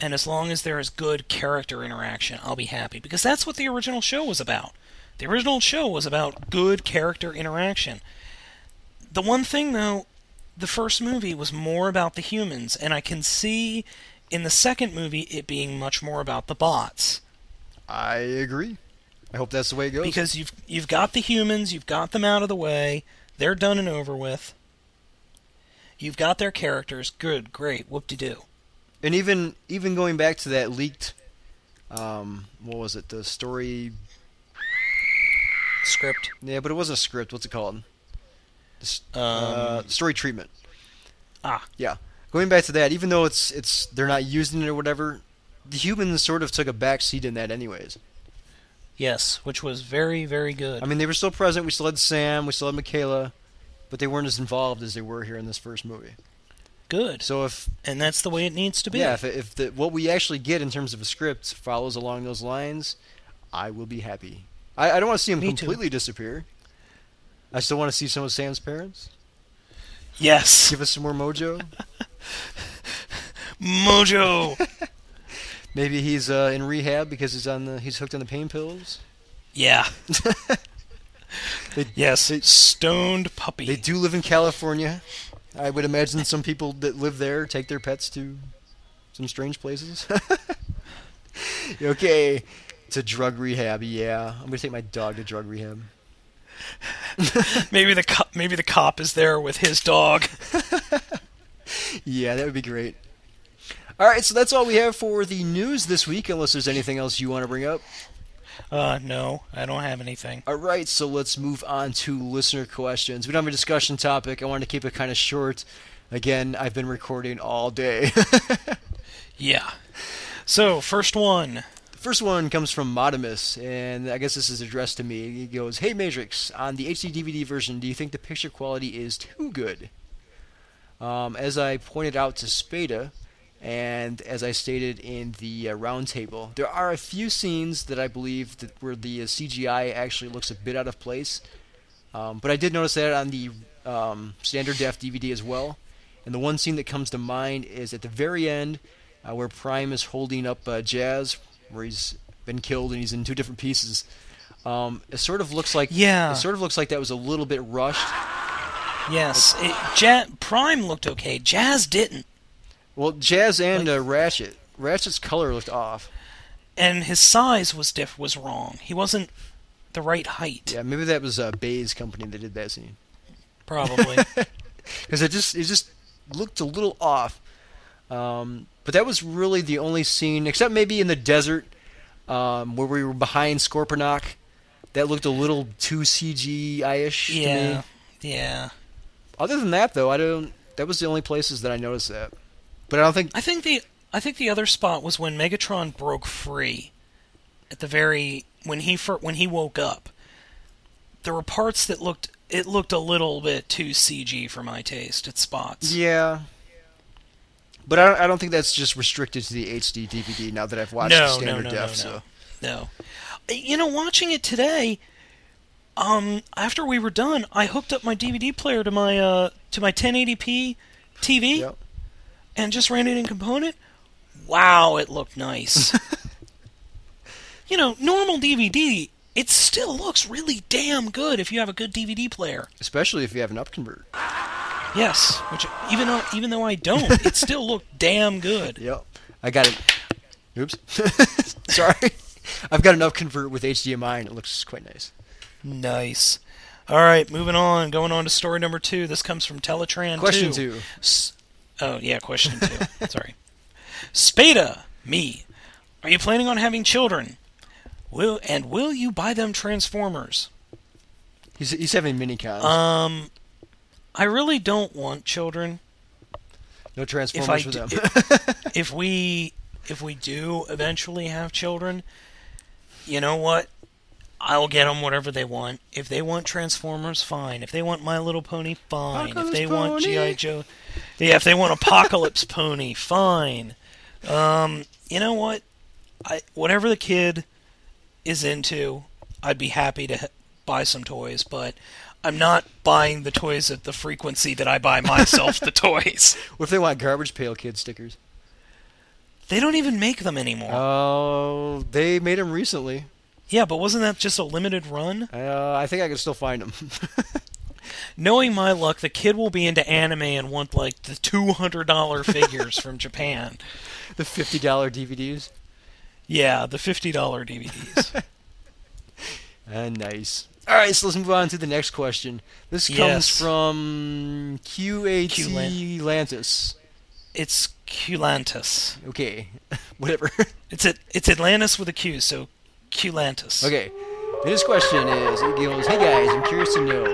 and 0.00 0.14
as 0.14 0.26
long 0.26 0.50
as 0.50 0.62
there 0.62 0.78
is 0.78 0.88
good 0.88 1.28
character 1.28 1.84
interaction, 1.84 2.38
I'll 2.42 2.56
be 2.56 2.66
happy 2.66 3.00
because 3.00 3.22
that's 3.22 3.46
what 3.46 3.56
the 3.56 3.68
original 3.68 4.00
show 4.00 4.24
was 4.24 4.40
about. 4.40 4.72
The 5.18 5.26
original 5.26 5.60
show 5.60 5.88
was 5.88 6.06
about 6.06 6.48
good 6.48 6.84
character 6.84 7.34
interaction. 7.34 8.00
The 9.12 9.22
one 9.22 9.42
thing 9.42 9.72
though, 9.72 10.06
the 10.56 10.68
first 10.68 11.02
movie 11.02 11.34
was 11.34 11.52
more 11.52 11.88
about 11.88 12.14
the 12.14 12.22
humans, 12.22 12.76
and 12.76 12.94
I 12.94 13.00
can 13.00 13.22
see 13.22 13.84
in 14.30 14.44
the 14.44 14.50
second 14.50 14.94
movie 14.94 15.22
it 15.22 15.46
being 15.46 15.78
much 15.78 16.02
more 16.02 16.20
about 16.20 16.46
the 16.46 16.54
bots. 16.54 17.20
I 17.88 18.16
agree. 18.16 18.76
I 19.32 19.36
hope 19.36 19.50
that's 19.50 19.70
the 19.70 19.76
way 19.76 19.88
it 19.88 19.90
goes. 19.90 20.04
Because 20.04 20.34
you've 20.34 20.52
you've 20.66 20.88
got 20.88 21.12
the 21.12 21.20
humans, 21.20 21.72
you've 21.72 21.86
got 21.86 22.12
them 22.12 22.24
out 22.24 22.42
of 22.42 22.48
the 22.48 22.56
way, 22.56 23.04
they're 23.38 23.54
done 23.54 23.78
and 23.78 23.88
over 23.88 24.16
with. 24.16 24.54
You've 25.98 26.16
got 26.16 26.38
their 26.38 26.50
characters, 26.50 27.10
good, 27.10 27.52
great, 27.52 27.90
whoop 27.90 28.06
de 28.06 28.16
doo. 28.16 28.42
and 29.02 29.14
even 29.14 29.54
even 29.68 29.94
going 29.94 30.16
back 30.16 30.36
to 30.38 30.48
that 30.50 30.70
leaked, 30.70 31.12
um, 31.90 32.46
what 32.62 32.78
was 32.78 32.96
it? 32.96 33.08
The 33.08 33.24
story. 33.24 33.92
Script. 35.84 36.30
Yeah, 36.42 36.60
but 36.60 36.70
it 36.70 36.74
wasn't 36.74 36.98
a 36.98 37.00
script. 37.00 37.32
What's 37.32 37.46
it 37.46 37.50
called? 37.50 37.76
Um, 37.76 37.82
uh, 39.14 39.82
story 39.86 40.14
treatment. 40.14 40.50
Ah. 41.42 41.64
Yeah. 41.76 41.96
Going 42.30 42.48
back 42.48 42.64
to 42.64 42.72
that, 42.72 42.92
even 42.92 43.08
though 43.08 43.24
it's 43.24 43.50
it's 43.50 43.86
they're 43.86 44.06
not 44.06 44.24
using 44.24 44.62
it 44.62 44.68
or 44.68 44.74
whatever, 44.74 45.20
the 45.70 45.76
humans 45.76 46.22
sort 46.22 46.42
of 46.42 46.50
took 46.50 46.66
a 46.66 46.72
back 46.72 47.02
seat 47.02 47.24
in 47.24 47.34
that 47.34 47.50
anyways. 47.50 47.98
Yes, 48.96 49.36
which 49.44 49.62
was 49.62 49.82
very, 49.82 50.24
very 50.24 50.52
good. 50.52 50.82
I 50.82 50.86
mean, 50.86 50.98
they 50.98 51.06
were 51.06 51.12
still 51.14 51.30
present. 51.30 51.64
We 51.64 51.70
still 51.70 51.86
had 51.86 51.98
Sam. 51.98 52.46
We 52.46 52.52
still 52.52 52.72
had 52.72 52.84
Mikaela, 52.84 53.32
but 53.90 54.00
they 54.00 54.06
weren't 54.08 54.26
as 54.26 54.38
involved 54.40 54.82
as 54.82 54.94
they 54.94 55.00
were 55.00 55.22
here 55.24 55.36
in 55.36 55.46
this 55.46 55.58
first 55.58 55.84
movie. 55.84 56.14
good. 56.88 57.22
So 57.22 57.44
if 57.44 57.68
And 57.84 58.00
that's 58.00 58.22
the 58.22 58.30
way 58.30 58.44
it 58.46 58.52
needs 58.54 58.82
to 58.82 58.90
be. 58.90 58.98
yeah, 58.98 59.14
if 59.14 59.22
if 59.24 59.54
the, 59.54 59.68
what 59.68 59.92
we 59.92 60.08
actually 60.10 60.38
get 60.40 60.60
in 60.62 60.70
terms 60.70 60.94
of 60.94 61.00
a 61.00 61.04
script 61.04 61.54
follows 61.54 61.94
along 61.96 62.24
those 62.24 62.42
lines, 62.42 62.96
I 63.52 63.70
will 63.70 63.86
be 63.86 64.00
happy. 64.00 64.44
I, 64.76 64.90
I 64.92 65.00
don't 65.00 65.08
want 65.08 65.18
to 65.18 65.24
see 65.24 65.32
him 65.32 65.40
Me 65.40 65.50
too. 65.50 65.56
completely 65.66 65.88
disappear. 65.90 66.44
I 67.52 67.60
still 67.60 67.78
want 67.78 67.90
to 67.90 67.96
see 67.96 68.08
some 68.08 68.24
of 68.24 68.32
Sam's 68.32 68.58
parents. 68.58 69.10
yes. 70.18 70.70
Give 70.70 70.80
us 70.80 70.90
some 70.90 71.02
more 71.04 71.12
mojo. 71.12 71.62
Mojo. 73.62 74.56
Maybe 75.78 76.02
he's 76.02 76.28
uh, 76.28 76.50
in 76.52 76.64
rehab 76.64 77.08
because 77.08 77.34
he's 77.34 77.46
on 77.46 77.64
the 77.64 77.78
he's 77.78 77.98
hooked 77.98 78.12
on 78.12 78.18
the 78.18 78.26
pain 78.26 78.48
pills. 78.48 78.98
yeah. 79.54 79.86
They, 81.76 81.86
Yes. 81.94 82.26
They- 82.26 82.40
Stoned 82.40 83.36
puppy. 83.36 83.64
They 83.64 83.76
do 83.76 83.96
live 83.96 84.12
in 84.12 84.22
California. 84.22 85.02
I 85.56 85.70
would 85.70 85.84
imagine 85.84 86.24
some 86.24 86.42
people 86.42 86.72
that 86.80 86.96
live 86.96 87.18
there 87.18 87.46
take 87.46 87.68
their 87.68 87.78
pets 87.78 88.10
to 88.10 88.38
some 89.12 89.28
strange 89.28 89.60
places. 89.60 90.04
okay, 91.82 92.42
to 92.90 93.02
drug 93.04 93.38
rehab. 93.38 93.84
Yeah, 93.84 94.34
I'm 94.40 94.46
gonna 94.46 94.58
take 94.58 94.72
my 94.72 94.80
dog 94.80 95.14
to 95.16 95.22
drug 95.22 95.46
rehab. 95.46 95.80
maybe 97.70 97.94
the 97.94 98.02
cop 98.02 98.34
maybe 98.34 98.56
the 98.56 98.64
cop 98.64 98.98
is 98.98 99.12
there 99.12 99.38
with 99.38 99.58
his 99.58 99.80
dog. 99.80 100.24
Yeah, 102.04 102.34
that 102.34 102.44
would 102.46 102.54
be 102.54 102.62
great. 102.62 102.96
All 104.00 104.06
right, 104.06 104.24
so 104.24 104.32
that's 104.34 104.52
all 104.52 104.64
we 104.64 104.76
have 104.76 104.94
for 104.94 105.24
the 105.24 105.42
news 105.42 105.86
this 105.86 106.06
week. 106.06 106.28
Unless 106.28 106.52
there's 106.52 106.68
anything 106.68 106.98
else 106.98 107.18
you 107.18 107.30
want 107.30 107.42
to 107.42 107.48
bring 107.48 107.64
up. 107.64 107.80
Uh 108.70 108.98
no, 109.02 109.42
I 109.52 109.66
don't 109.66 109.82
have 109.82 110.00
anything. 110.00 110.42
All 110.46 110.56
right, 110.56 110.86
so 110.86 111.06
let's 111.06 111.38
move 111.38 111.64
on 111.66 111.92
to 111.92 112.20
listener 112.20 112.66
questions. 112.66 113.26
We 113.26 113.32
don't 113.32 113.44
have 113.44 113.48
a 113.48 113.52
discussion 113.52 113.96
topic. 113.96 114.42
I 114.42 114.46
wanted 114.46 114.66
to 114.66 114.70
keep 114.70 114.84
it 114.84 114.94
kind 114.94 115.10
of 115.10 115.16
short. 115.16 115.64
Again, 116.10 116.56
I've 116.58 116.74
been 116.74 116.86
recording 116.86 117.38
all 117.40 117.70
day. 117.70 118.12
Yeah. 119.38 119.70
So, 120.44 120.80
first 120.80 121.14
one. 121.14 121.62
The 121.92 121.98
first 121.98 122.22
one 122.22 122.50
comes 122.50 122.72
from 122.72 122.92
Modimus, 122.92 123.56
and 123.56 124.10
I 124.10 124.18
guess 124.18 124.34
this 124.34 124.50
is 124.50 124.60
addressed 124.60 124.96
to 124.96 125.04
me. 125.04 125.30
He 125.30 125.46
goes, 125.46 125.78
Hey 125.78 125.94
Matrix, 125.94 126.50
on 126.50 126.74
the 126.76 126.88
HD 126.90 127.12
DVD 127.12 127.46
version, 127.46 127.78
do 127.78 127.86
you 127.86 127.94
think 127.94 128.10
the 128.12 128.18
picture 128.18 128.50
quality 128.50 129.00
is 129.00 129.16
too 129.16 129.52
good? 129.52 129.90
Um, 131.00 131.36
as 131.36 131.56
I 131.56 131.76
pointed 131.76 132.16
out 132.16 132.34
to 132.36 132.48
Spada, 132.48 133.12
and 133.60 134.20
as 134.22 134.42
I 134.42 134.52
stated 134.52 135.00
in 135.00 135.34
the 135.38 135.70
uh, 135.70 135.76
roundtable, 135.76 136.54
there 136.54 136.68
are 136.68 136.92
a 136.92 136.96
few 136.96 137.28
scenes 137.30 137.84
that 137.84 137.98
I 137.98 138.06
believe 138.08 138.56
that 138.58 138.70
where 138.80 138.94
the 138.96 139.22
uh, 139.22 139.24
CGI 139.24 139.94
actually 139.94 140.30
looks 140.30 140.50
a 140.50 140.54
bit 140.54 140.76
out 140.76 140.86
of 140.88 140.98
place. 141.00 141.40
Um, 142.14 142.38
but 142.38 142.50
I 142.50 142.56
did 142.56 142.72
notice 142.72 142.94
that 142.94 143.12
on 143.12 143.30
the 143.30 143.50
um, 143.84 144.34
standard 144.42 144.78
def 144.78 144.98
DVD 144.98 145.32
as 145.32 145.42
well. 145.42 145.76
And 146.24 146.34
the 146.34 146.38
one 146.38 146.58
scene 146.58 146.76
that 146.76 146.84
comes 146.84 147.10
to 147.10 147.18
mind 147.18 147.64
is 147.64 147.92
at 147.92 148.02
the 148.02 148.08
very 148.08 148.48
end, 148.48 148.78
uh, 149.28 149.34
where 149.34 149.48
Prime 149.48 149.92
is 149.92 150.04
holding 150.04 150.46
up 150.46 150.66
uh, 150.68 150.80
Jazz, 150.82 151.36
where 151.70 151.84
he's 151.84 152.16
been 152.46 152.60
killed 152.60 152.92
and 152.92 153.00
he's 153.00 153.12
in 153.12 153.24
two 153.24 153.34
different 153.34 153.58
pieces. 153.58 154.04
Um, 154.64 155.02
it 155.10 155.18
sort 155.18 155.40
of 155.40 155.52
looks 155.52 155.74
like 155.74 155.88
Yeah. 155.92 156.32
it 156.32 156.36
sort 156.36 156.54
of 156.54 156.60
looks 156.60 156.76
like 156.76 156.90
that 156.90 156.98
was 156.98 157.10
a 157.10 157.14
little 157.16 157.46
bit 157.46 157.60
rushed. 157.64 158.06
Yes, 159.10 159.54
it, 159.58 160.02
ja- 160.02 160.24
Prime 160.38 160.82
looked 160.84 161.06
okay. 161.06 161.38
Jazz 161.38 161.86
didn't, 161.86 162.26
Well, 162.98 163.12
Jazz 163.12 163.60
and 163.60 163.88
uh, 163.88 164.00
Ratchet, 164.00 164.56
Ratchet's 164.76 165.20
color 165.20 165.54
looked 165.54 165.68
off. 165.68 166.10
and 166.76 167.04
his 167.04 167.20
size 167.20 167.72
was 167.72 167.92
diff 167.92 168.18
was 168.18 168.36
wrong. 168.36 168.80
He 168.82 168.92
wasn't 168.92 169.30
the 169.92 170.02
right 170.02 170.26
height. 170.26 170.72
Yeah, 170.74 170.82
maybe 170.82 171.04
that 171.04 171.22
was 171.22 171.38
uh, 171.38 171.52
Bay's 171.52 171.94
company 171.94 172.26
that 172.26 172.40
did 172.40 172.54
that 172.54 172.72
scene 172.72 172.96
Probably. 173.66 174.16
because 175.02 175.22
it 175.22 175.30
just 175.30 175.54
it 175.54 175.62
just 175.62 175.92
looked 176.34 176.58
a 176.58 176.64
little 176.64 176.96
off. 177.00 177.40
Um, 178.10 178.66
but 178.82 178.94
that 178.94 179.06
was 179.06 179.22
really 179.22 179.60
the 179.60 179.78
only 179.78 180.02
scene, 180.02 180.48
except 180.48 180.72
maybe 180.72 181.00
in 181.00 181.06
the 181.06 181.14
desert 181.14 181.66
um, 182.26 182.74
where 182.74 182.88
we 182.88 183.04
were 183.04 183.14
behind 183.14 183.60
Scorponok. 183.60 184.34
That 184.94 185.06
looked 185.06 185.24
a 185.24 185.30
little 185.30 185.68
too 185.78 186.00
CGI-ish 186.00 187.28
to 187.28 187.38
yeah. 187.38 187.76
me. 187.76 187.82
Yeah. 188.22 188.68
Other 189.38 189.56
than 189.60 189.70
that, 189.70 189.94
though, 189.94 190.10
I 190.10 190.16
don't. 190.16 190.52
That 190.74 190.88
was 190.88 190.98
the 190.98 191.06
only 191.06 191.20
places 191.20 191.62
that 191.62 191.70
I 191.70 191.76
noticed 191.76 192.08
that. 192.08 192.32
But 192.88 193.00
I 193.00 193.02
don't 193.02 193.12
think. 193.12 193.30
I 193.34 193.40
think 193.40 193.64
the 193.64 193.82
I 194.12 194.20
think 194.20 194.36
the 194.36 194.50
other 194.50 194.66
spot 194.66 195.02
was 195.02 195.18
when 195.18 195.36
Megatron 195.36 195.96
broke 195.96 196.26
free. 196.26 196.92
At 197.70 197.80
the 197.80 197.86
very 197.86 198.44
when 198.64 198.80
he 198.80 198.96
fir- 198.96 199.18
when 199.18 199.34
he 199.34 199.46
woke 199.46 199.78
up, 199.78 200.08
there 201.22 201.34
were 201.34 201.42
parts 201.42 201.86
that 201.86 202.00
looked 202.00 202.30
it 202.48 202.66
looked 202.66 202.92
a 202.92 202.98
little 202.98 203.40
bit 203.42 203.68
too 203.68 203.90
CG 203.90 204.50
for 204.50 204.62
my 204.62 204.80
taste 204.80 205.28
at 205.28 205.36
spots. 205.36 205.94
Yeah. 205.94 206.40
But 207.86 207.98
I 207.98 208.06
don't, 208.06 208.20
I 208.20 208.26
don't 208.26 208.38
think 208.38 208.52
that's 208.52 208.74
just 208.74 208.96
restricted 208.96 209.44
to 209.44 209.52
the 209.54 209.66
HD 209.66 210.06
DVD. 210.08 210.52
Now 210.52 210.66
that 210.66 210.78
I've 210.78 210.92
watched 210.92 211.10
No, 211.10 211.20
the 211.38 211.44
no, 211.44 211.52
standard 211.52 211.64
no, 211.64 211.70
def, 211.70 211.90
no, 211.90 211.94
so 211.94 212.22
No. 212.62 212.90
You 213.50 213.78
know, 213.78 213.86
watching 213.86 214.30
it 214.30 214.42
today, 214.42 214.98
um, 215.96 216.42
after 216.54 216.84
we 216.84 216.98
were 216.98 217.08
done, 217.08 217.46
I 217.50 217.64
hooked 217.64 217.94
up 217.94 218.04
my 218.04 218.14
DVD 218.14 218.54
player 218.54 218.84
to 218.84 218.90
my 218.90 219.18
uh 219.18 219.50
to 219.70 219.80
my 219.80 219.90
1080p 219.92 220.76
TV 221.20 221.58
Yep. 221.58 221.76
And 222.58 222.72
just 222.72 222.90
ran 222.90 223.06
it 223.06 223.16
in 223.16 223.24
component. 223.26 223.76
Wow, 224.46 224.96
it 224.96 225.08
looked 225.08 225.36
nice. 225.36 225.92
you 227.68 227.76
know, 227.76 227.96
normal 228.00 228.38
DVD, 228.38 229.08
it 229.34 229.48
still 229.48 229.96
looks 229.96 230.28
really 230.28 230.62
damn 230.68 231.10
good 231.10 231.38
if 231.40 231.52
you 231.52 231.60
have 231.60 231.68
a 231.68 231.72
good 231.72 231.92
DVD 231.92 232.30
player. 232.30 232.68
especially 232.80 233.24
if 233.24 233.34
you 233.34 233.40
have 233.40 233.50
an 233.50 233.56
upconvert. 233.56 234.02
Yes, 234.96 235.36
which 235.52 235.66
even 235.92 236.08
though 236.08 236.22
even 236.34 236.50
though 236.50 236.64
I 236.64 236.74
don't, 236.74 237.10
it 237.24 237.36
still 237.46 237.66
looked 237.66 237.98
damn 237.98 238.40
good. 238.40 238.78
Yep. 238.78 239.04
I 239.42 239.50
got 239.50 239.68
it. 239.68 239.78
Oops. 240.56 240.76
Sorry. 241.74 242.10
I've 242.72 242.82
got 242.82 242.94
an 242.94 243.00
upconvert 243.00 243.50
with 243.50 243.62
HDMI 243.62 244.20
and 244.20 244.28
it 244.28 244.34
looks 244.34 244.64
quite 244.64 244.84
nice. 244.84 245.12
Nice. 245.62 246.38
All 246.88 246.96
right, 246.96 247.30
moving 247.30 247.54
on. 247.54 247.90
Going 247.90 248.10
on 248.12 248.24
to 248.24 248.30
story 248.30 248.58
number 248.58 248.78
two. 248.78 249.06
This 249.06 249.22
comes 249.22 249.44
from 249.44 249.60
Teletran. 249.60 250.18
Question 250.18 250.50
2. 250.52 250.70
two. 250.72 250.78
S- 251.00 251.34
oh 251.80 251.98
yeah, 252.00 252.18
question 252.18 252.58
two. 252.60 253.06
Sorry. 253.08 253.34
Spada, 254.12 254.84
me. 255.04 255.44
Are 256.02 256.10
you 256.10 256.18
planning 256.18 256.48
on 256.48 256.56
having 256.56 256.84
children? 256.84 257.36
Will 258.10 258.40
and 258.48 258.70
will 258.70 258.92
you 258.92 259.12
buy 259.12 259.34
them 259.34 259.52
Transformers? 259.52 260.48
He's, 261.58 261.72
he's 261.72 261.92
having 261.92 262.18
mini 262.18 262.36
cons. 262.36 262.64
Um, 262.64 263.30
I 264.14 264.24
really 264.24 264.58
don't 264.58 264.94
want 264.94 265.24
children. 265.24 265.80
No 266.96 267.04
Transformers 267.04 267.64
for 267.64 267.70
them. 267.70 267.88
if, 267.90 268.66
if 268.76 268.92
we 268.92 269.52
if 269.88 270.02
we 270.02 270.14
do 270.14 270.64
eventually 270.68 271.28
have 271.28 271.52
children, 271.52 272.02
you 273.06 273.20
know 273.20 273.36
what? 273.36 273.68
I'll 274.40 274.68
get 274.68 274.84
them 274.84 275.00
whatever 275.00 275.32
they 275.32 275.44
want. 275.44 275.80
If 275.92 276.08
they 276.08 276.22
want 276.22 276.46
Transformers, 276.46 277.22
fine. 277.22 277.62
If 277.62 277.72
they 277.72 277.82
want 277.82 278.04
My 278.04 278.18
Little 278.18 278.42
Pony, 278.42 278.74
fine. 278.88 279.32
Apocalypse 279.32 279.48
if 279.48 279.54
they 279.54 279.66
want 279.66 280.02
GI 280.02 280.34
Joe, 280.34 280.64
yeah. 281.18 281.36
If 281.36 281.44
they 281.44 281.54
want 281.54 281.72
Apocalypse 281.72 282.44
Pony, 282.48 282.94
fine. 282.94 283.74
Um, 284.28 284.84
you 285.08 285.18
know 285.20 285.32
what? 285.32 285.62
I 286.24 286.40
whatever 286.54 286.88
the 286.88 286.96
kid 286.96 287.44
is 288.24 288.44
into, 288.44 289.04
I'd 289.42 289.58
be 289.58 289.68
happy 289.68 290.06
to 290.06 290.14
h- 290.14 290.24
buy 290.66 290.84
some 290.84 291.02
toys, 291.04 291.42
but 291.42 291.74
I'm 292.22 292.38
not 292.38 292.64
buying 292.84 293.22
the 293.22 293.30
toys 293.30 293.70
at 293.70 293.84
the 293.84 293.92
frequency 293.92 294.54
that 294.54 294.68
I 294.68 294.78
buy 294.78 295.00
myself 295.00 295.58
the 295.60 295.70
toys. 295.72 296.36
what 296.56 296.64
if 296.66 296.70
they 296.70 296.78
want 296.78 296.98
Garbage 296.98 297.34
Pail 297.34 297.54
Kid 297.54 297.76
stickers? 297.76 298.16
They 299.48 299.60
don't 299.60 299.76
even 299.76 299.98
make 299.98 300.24
them 300.24 300.36
anymore. 300.36 300.70
Oh, 300.72 301.84
they 301.90 302.18
made 302.20 302.38
them 302.38 302.52
recently. 302.52 303.04
Yeah, 303.48 303.64
but 303.64 303.76
wasn't 303.78 304.02
that 304.02 304.18
just 304.18 304.38
a 304.38 304.44
limited 304.44 304.86
run? 304.86 305.28
Uh, 305.32 305.74
I 305.76 305.86
think 305.86 306.02
I 306.02 306.08
can 306.08 306.16
still 306.16 306.34
find 306.34 306.62
them. 306.62 306.72
Knowing 308.16 308.52
my 308.54 308.72
luck, 308.72 308.98
the 309.00 309.08
kid 309.08 309.36
will 309.36 309.50
be 309.50 309.66
into 309.66 309.88
anime 309.88 310.22
and 310.22 310.50
want 310.50 310.74
like 310.74 311.02
the 311.02 311.14
two 311.14 311.52
hundred 311.52 311.86
dollar 311.86 312.22
figures 312.24 312.78
from 312.78 312.98
Japan. 312.98 313.58
the 314.16 314.24
fifty 314.24 314.58
dollar 314.58 314.90
DVDs. 314.90 315.50
Yeah, 316.26 316.66
the 316.66 316.78
fifty 316.78 317.12
dollar 317.12 317.44
DVDs. 317.44 318.22
Uh, 319.72 319.88
nice. 319.96 320.48
All 320.66 320.74
right, 320.74 320.94
so 320.94 321.06
let's 321.06 321.16
move 321.16 321.30
on 321.30 321.48
to 321.48 321.56
the 321.56 321.66
next 321.66 321.92
question. 321.92 322.42
This 322.70 322.88
comes 322.88 322.98
Yes. 322.98 323.40
from 323.40 324.58
QAT 324.64 325.28
Qlan- 325.30 326.00
Lantis. 326.00 326.74
it's 327.34 327.68
Culantis. 327.86 328.96
Okay, 329.08 329.48
whatever. 329.96 330.30
It's 330.70 330.84
a, 330.84 330.92
it's 331.14 331.26
Atlantis 331.30 331.78
with 331.78 331.88
a 331.88 331.94
Q, 331.94 332.20
so 332.20 332.48
Culantis. 332.98 333.64
okay, 333.64 333.90
his 334.44 334.62
question 334.64 335.06
is: 335.08 335.40
It 335.40 335.56
goes, 335.56 335.86
"Hey 335.86 335.98
guys, 335.98 336.28
I'm 336.30 336.42
curious 336.44 336.74
to 336.74 336.80
know 336.84 337.04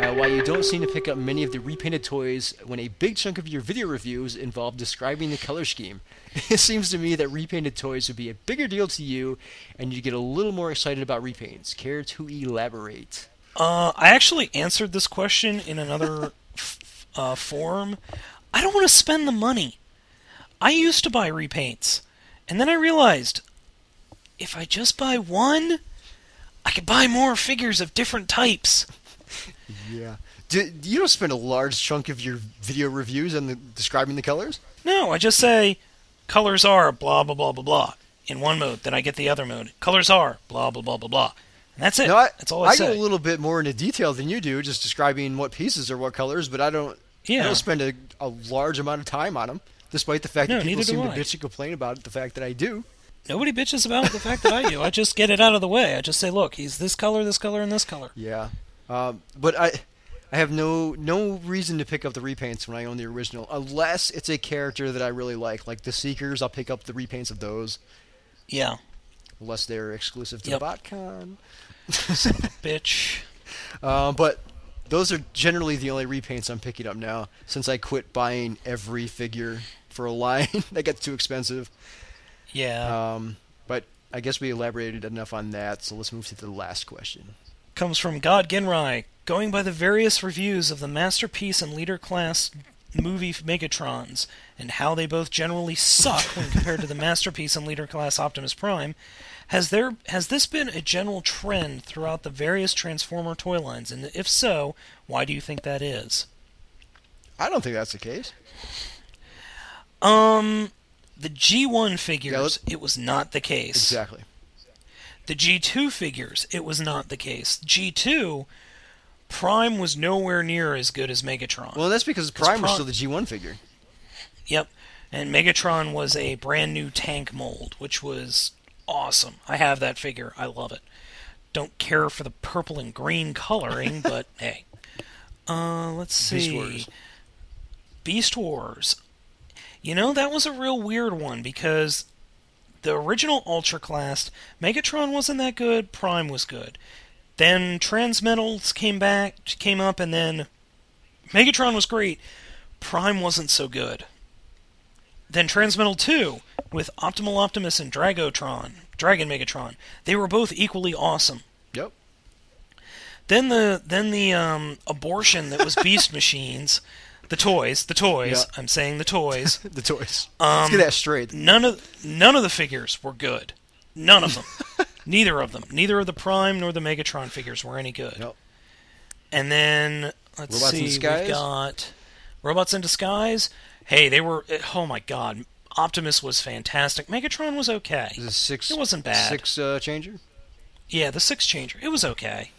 uh, 0.00 0.14
why 0.14 0.26
you 0.26 0.42
don't 0.42 0.64
seem 0.64 0.80
to 0.82 0.86
pick 0.86 1.08
up 1.08 1.16
many 1.16 1.42
of 1.42 1.52
the 1.52 1.58
repainted 1.58 2.04
toys 2.04 2.54
when 2.64 2.78
a 2.78 2.88
big 2.88 3.16
chunk 3.16 3.38
of 3.38 3.48
your 3.48 3.60
video 3.60 3.86
reviews 3.86 4.36
involve 4.36 4.76
describing 4.76 5.30
the 5.30 5.36
color 5.38 5.64
scheme. 5.64 6.00
It 6.50 6.60
seems 6.60 6.90
to 6.90 6.98
me 6.98 7.16
that 7.16 7.28
repainted 7.28 7.74
toys 7.74 8.06
would 8.08 8.16
be 8.16 8.30
a 8.30 8.34
bigger 8.34 8.68
deal 8.68 8.86
to 8.88 9.02
you, 9.02 9.36
and 9.78 9.92
you 9.92 10.00
get 10.00 10.12
a 10.12 10.18
little 10.18 10.52
more 10.52 10.70
excited 10.70 11.02
about 11.02 11.22
repaints. 11.22 11.76
Care 11.76 12.02
to 12.04 12.28
elaborate?" 12.28 13.28
Uh, 13.56 13.92
I 13.96 14.10
actually 14.10 14.50
answered 14.54 14.92
this 14.92 15.06
question 15.08 15.60
in 15.60 15.78
another 15.78 16.32
f- 16.56 17.06
uh, 17.16 17.34
forum. 17.34 17.96
I 18.54 18.60
don't 18.60 18.74
want 18.74 18.84
to 18.88 18.94
spend 18.94 19.26
the 19.26 19.32
money. 19.32 19.78
I 20.60 20.70
used 20.70 21.02
to 21.04 21.10
buy 21.10 21.30
repaints, 21.30 22.02
and 22.48 22.60
then 22.60 22.68
I 22.68 22.74
realized 22.74 23.40
if 24.40 24.56
I 24.56 24.64
just 24.64 24.98
buy 24.98 25.18
one, 25.18 25.78
I 26.64 26.70
could 26.70 26.86
buy 26.86 27.06
more 27.06 27.36
figures 27.36 27.80
of 27.80 27.94
different 27.94 28.28
types. 28.28 28.86
Yeah. 29.88 30.16
Do, 30.48 30.68
you 30.82 30.98
don't 30.98 31.08
spend 31.08 31.30
a 31.30 31.36
large 31.36 31.80
chunk 31.80 32.08
of 32.08 32.20
your 32.20 32.38
video 32.60 32.88
reviews 32.88 33.36
on 33.36 33.46
the, 33.46 33.54
describing 33.54 34.16
the 34.16 34.22
colors? 34.22 34.58
No, 34.84 35.12
I 35.12 35.18
just 35.18 35.38
say 35.38 35.78
colors 36.26 36.64
are 36.64 36.90
blah 36.90 37.22
blah 37.22 37.34
blah 37.34 37.52
blah 37.52 37.62
blah 37.62 37.94
in 38.26 38.40
one 38.40 38.58
mode, 38.58 38.80
then 38.80 38.94
I 38.94 39.00
get 39.00 39.16
the 39.16 39.28
other 39.28 39.46
mode. 39.46 39.72
Colors 39.80 40.10
are 40.10 40.38
blah 40.48 40.70
blah 40.70 40.82
blah 40.82 40.96
blah 40.96 41.08
blah. 41.08 41.32
And 41.76 41.84
that's 41.84 41.98
it. 41.98 42.08
No, 42.08 42.16
I, 42.16 42.28
that's 42.38 42.50
all 42.50 42.64
I, 42.64 42.70
I 42.70 42.74
say. 42.74 42.86
go 42.86 42.92
a 42.92 43.00
little 43.00 43.18
bit 43.18 43.38
more 43.40 43.60
into 43.60 43.72
detail 43.72 44.12
than 44.12 44.28
you 44.28 44.40
do, 44.40 44.62
just 44.62 44.82
describing 44.82 45.36
what 45.36 45.52
pieces 45.52 45.90
are 45.90 45.98
what 45.98 46.14
colors, 46.14 46.48
but 46.48 46.60
I 46.60 46.70
don't. 46.70 46.98
Yeah. 47.26 47.42
I 47.42 47.44
don't 47.44 47.54
spend 47.54 47.80
a, 47.80 47.92
a 48.18 48.28
large 48.28 48.78
amount 48.78 49.00
of 49.00 49.04
time 49.04 49.36
on 49.36 49.48
them, 49.48 49.60
despite 49.90 50.22
the 50.22 50.28
fact 50.28 50.48
No, 50.48 50.56
that 50.56 50.64
people 50.64 50.82
seem 50.82 51.02
to 51.02 51.08
bitch 51.08 51.32
and 51.34 51.40
complain 51.40 51.72
about 51.74 51.98
it, 51.98 52.04
the 52.04 52.10
fact 52.10 52.34
that 52.36 52.44
I 52.44 52.52
do. 52.52 52.84
Nobody 53.28 53.52
bitches 53.52 53.86
about 53.86 54.10
the 54.10 54.18
fact 54.18 54.42
that 54.42 54.52
I 54.52 54.68
do. 54.68 54.82
I 54.82 54.90
just 54.90 55.14
get 55.14 55.30
it 55.30 55.40
out 55.40 55.54
of 55.54 55.60
the 55.60 55.68
way. 55.68 55.94
I 55.94 56.00
just 56.00 56.18
say, 56.18 56.30
look, 56.30 56.56
he's 56.56 56.78
this 56.78 56.94
color, 56.96 57.22
this 57.22 57.38
color, 57.38 57.60
and 57.62 57.70
this 57.70 57.84
color. 57.84 58.10
Yeah. 58.14 58.48
Um, 58.88 59.22
but 59.38 59.58
I, 59.58 59.72
I 60.32 60.36
have 60.38 60.50
no 60.50 60.92
no 60.98 61.32
reason 61.44 61.78
to 61.78 61.84
pick 61.84 62.04
up 62.04 62.12
the 62.14 62.20
repaints 62.20 62.66
when 62.66 62.76
I 62.76 62.84
own 62.86 62.96
the 62.96 63.06
original, 63.06 63.46
unless 63.50 64.10
it's 64.10 64.28
a 64.28 64.38
character 64.38 64.90
that 64.90 65.02
I 65.02 65.08
really 65.08 65.36
like, 65.36 65.66
like 65.66 65.82
the 65.82 65.92
Seekers. 65.92 66.42
I'll 66.42 66.48
pick 66.48 66.70
up 66.70 66.84
the 66.84 66.92
repaints 66.92 67.30
of 67.30 67.38
those, 67.38 67.78
Yeah. 68.48 68.76
unless 69.38 69.64
they're 69.66 69.92
exclusive 69.92 70.42
to 70.42 70.50
Yep. 70.50 70.60
BotCon. 70.60 71.36
Bitch. 72.62 73.20
Um, 73.82 74.14
but 74.16 74.40
those 74.88 75.12
are 75.12 75.22
generally 75.32 75.76
the 75.76 75.90
only 75.90 76.06
repaints 76.06 76.50
I'm 76.50 76.58
picking 76.58 76.86
up 76.86 76.96
now 76.96 77.28
since 77.46 77.68
I 77.68 77.76
quit 77.76 78.12
buying 78.12 78.58
every 78.66 79.06
figure 79.06 79.60
for 79.88 80.04
a 80.06 80.12
line. 80.12 80.48
that 80.72 80.84
gets 80.84 81.00
too 81.00 81.14
expensive. 81.14 81.70
Yeah. 82.52 83.14
Um, 83.14 83.36
but 83.66 83.84
I 84.12 84.20
guess 84.20 84.40
we 84.40 84.50
elaborated 84.50 85.04
enough 85.04 85.32
on 85.32 85.50
that, 85.50 85.82
so 85.82 85.94
let's 85.94 86.12
move 86.12 86.26
to 86.28 86.34
the 86.34 86.50
last 86.50 86.84
question. 86.84 87.34
Comes 87.74 87.98
from 87.98 88.18
God 88.18 88.48
Ginrai. 88.48 89.04
Going 89.24 89.50
by 89.50 89.62
the 89.62 89.70
various 89.70 90.22
reviews 90.22 90.70
of 90.70 90.80
the 90.80 90.88
Masterpiece 90.88 91.62
and 91.62 91.72
Leader 91.72 91.98
Class 91.98 92.50
movie 93.00 93.32
Megatrons, 93.32 94.26
and 94.58 94.72
how 94.72 94.94
they 94.94 95.06
both 95.06 95.30
generally 95.30 95.74
suck 95.74 96.24
when 96.36 96.50
compared 96.50 96.80
to 96.80 96.86
the 96.86 96.94
Masterpiece 96.94 97.54
and 97.54 97.66
Leader 97.66 97.86
Class 97.86 98.18
Optimus 98.18 98.54
Prime, 98.54 98.94
has 99.48 99.70
there 99.70 99.96
has 100.08 100.28
this 100.28 100.46
been 100.46 100.68
a 100.68 100.80
general 100.80 101.20
trend 101.22 101.84
throughout 101.84 102.22
the 102.22 102.30
various 102.30 102.74
Transformer 102.74 103.34
toy 103.34 103.58
lines? 103.60 103.90
And 103.90 104.10
if 104.14 104.28
so, 104.28 104.74
why 105.06 105.24
do 105.24 105.32
you 105.32 105.40
think 105.40 105.62
that 105.62 105.82
is? 105.82 106.26
I 107.38 107.48
don't 107.48 107.62
think 107.62 107.74
that's 107.74 107.92
the 107.92 107.98
case. 107.98 108.32
Um, 110.02 110.70
the 111.20 111.28
G1 111.28 111.98
figures, 111.98 112.36
let's- 112.40 112.58
it 112.66 112.80
was 112.80 112.96
not 112.98 113.32
the 113.32 113.40
case. 113.40 113.76
Exactly. 113.76 114.22
The 115.26 115.34
G2 115.34 115.90
figures, 115.92 116.46
it 116.50 116.64
was 116.64 116.80
not 116.80 117.08
the 117.08 117.16
case. 117.16 117.60
G2, 117.64 118.46
Prime 119.28 119.78
was 119.78 119.96
nowhere 119.96 120.42
near 120.42 120.74
as 120.74 120.90
good 120.90 121.10
as 121.10 121.22
Megatron. 121.22 121.76
Well, 121.76 121.88
that's 121.88 122.02
because 122.04 122.30
Prime 122.32 122.62
was 122.62 122.72
still 122.72 122.84
the 122.86 122.92
G1 122.92 123.26
figure. 123.28 123.58
Yep. 124.46 124.68
And 125.12 125.32
Megatron 125.32 125.92
was 125.92 126.16
a 126.16 126.34
brand 126.36 126.74
new 126.74 126.90
tank 126.90 127.32
mold, 127.32 127.74
which 127.78 128.02
was 128.02 128.52
awesome. 128.88 129.36
I 129.46 129.56
have 129.56 129.78
that 129.80 129.98
figure. 129.98 130.32
I 130.36 130.46
love 130.46 130.72
it. 130.72 130.80
Don't 131.52 131.76
care 131.78 132.08
for 132.10 132.22
the 132.24 132.30
purple 132.30 132.78
and 132.80 132.92
green 132.94 133.34
coloring, 133.34 134.00
but 134.02 134.26
hey. 134.38 134.64
Uh, 135.48 135.92
let's 135.92 136.30
Beast 136.30 136.46
see. 136.46 136.54
Wars. 136.54 136.88
Beast 138.04 138.36
Wars. 138.36 138.96
You 139.82 139.94
know, 139.94 140.12
that 140.12 140.30
was 140.30 140.46
a 140.46 140.52
real 140.52 140.80
weird 140.80 141.14
one 141.14 141.42
because 141.42 142.04
the 142.82 142.94
original 142.94 143.42
Ultra 143.46 143.78
Class, 143.78 144.30
Megatron 144.60 145.12
wasn't 145.12 145.38
that 145.38 145.54
good, 145.54 145.92
Prime 145.92 146.28
was 146.28 146.44
good. 146.44 146.78
Then 147.36 147.78
Transmetals 147.78 148.74
came 148.74 148.98
back, 148.98 149.42
came 149.44 149.80
up, 149.80 149.98
and 150.00 150.12
then 150.12 150.46
Megatron 151.30 151.74
was 151.74 151.86
great. 151.86 152.20
Prime 152.80 153.20
wasn't 153.20 153.50
so 153.50 153.68
good. 153.68 154.04
Then 155.28 155.48
Transmetal 155.48 155.96
2 155.96 156.40
with 156.72 156.90
Optimal 156.98 157.38
Optimus 157.38 157.80
and 157.80 157.92
Dragotron, 157.92 158.72
Dragon 158.96 159.28
Megatron. 159.28 159.76
They 160.04 160.16
were 160.16 160.26
both 160.26 160.52
equally 160.52 160.92
awesome. 160.92 161.40
Yep. 161.72 161.92
Then 163.28 163.48
the 163.48 163.80
then 163.84 164.10
the 164.10 164.32
um, 164.32 164.78
abortion 164.86 165.50
that 165.50 165.64
was 165.64 165.76
Beast 165.82 166.12
Machines, 166.12 166.80
the 167.30 167.36
toys, 167.36 167.86
the 167.86 167.94
toys. 167.94 168.44
Yeah. 168.44 168.58
I'm 168.58 168.68
saying 168.68 168.98
the 168.98 169.04
toys. 169.04 169.60
The 169.70 169.82
toys. 169.82 170.28
Um, 170.38 170.48
let's 170.62 170.70
get 170.70 170.76
that 170.78 170.92
straight. 170.92 171.32
None 171.32 171.64
of 171.64 172.04
none 172.04 172.36
of 172.36 172.42
the 172.42 172.50
figures 172.50 173.02
were 173.02 173.12
good. 173.12 173.54
None 173.94 174.22
of 174.24 174.34
them. 174.34 174.86
Neither 175.06 175.40
of 175.40 175.52
them. 175.52 175.64
Neither 175.72 175.98
of 175.98 176.06
the 176.06 176.12
Prime 176.12 176.60
nor 176.60 176.72
the 176.72 176.80
Megatron 176.80 177.28
figures 177.28 177.64
were 177.64 177.78
any 177.78 177.92
good. 177.92 178.16
Yep. 178.18 178.36
And 179.32 179.50
then 179.50 180.12
let's 180.38 180.54
Robots 180.54 180.72
in 180.72 180.78
see, 180.78 180.84
Disguise? 180.86 181.20
we've 181.20 181.30
got 181.30 181.92
Robots 182.42 182.74
in 182.74 182.80
Disguise. 182.80 183.48
Hey, 183.86 184.08
they 184.08 184.20
were. 184.20 184.44
Oh 184.74 184.86
my 184.86 185.00
God, 185.00 185.44
Optimus 185.76 186.22
was 186.22 186.40
fantastic. 186.40 187.06
Megatron 187.06 187.56
was 187.56 187.68
okay. 187.68 188.10
It 188.16 188.30
six? 188.32 188.70
It 188.70 188.78
wasn't 188.78 189.04
bad. 189.04 189.28
Six 189.28 189.56
uh, 189.56 189.78
changer. 189.78 190.16
Yeah, 190.88 191.10
the 191.10 191.20
six 191.20 191.46
changer. 191.46 191.78
It 191.80 191.88
was 191.88 192.04
okay. 192.04 192.50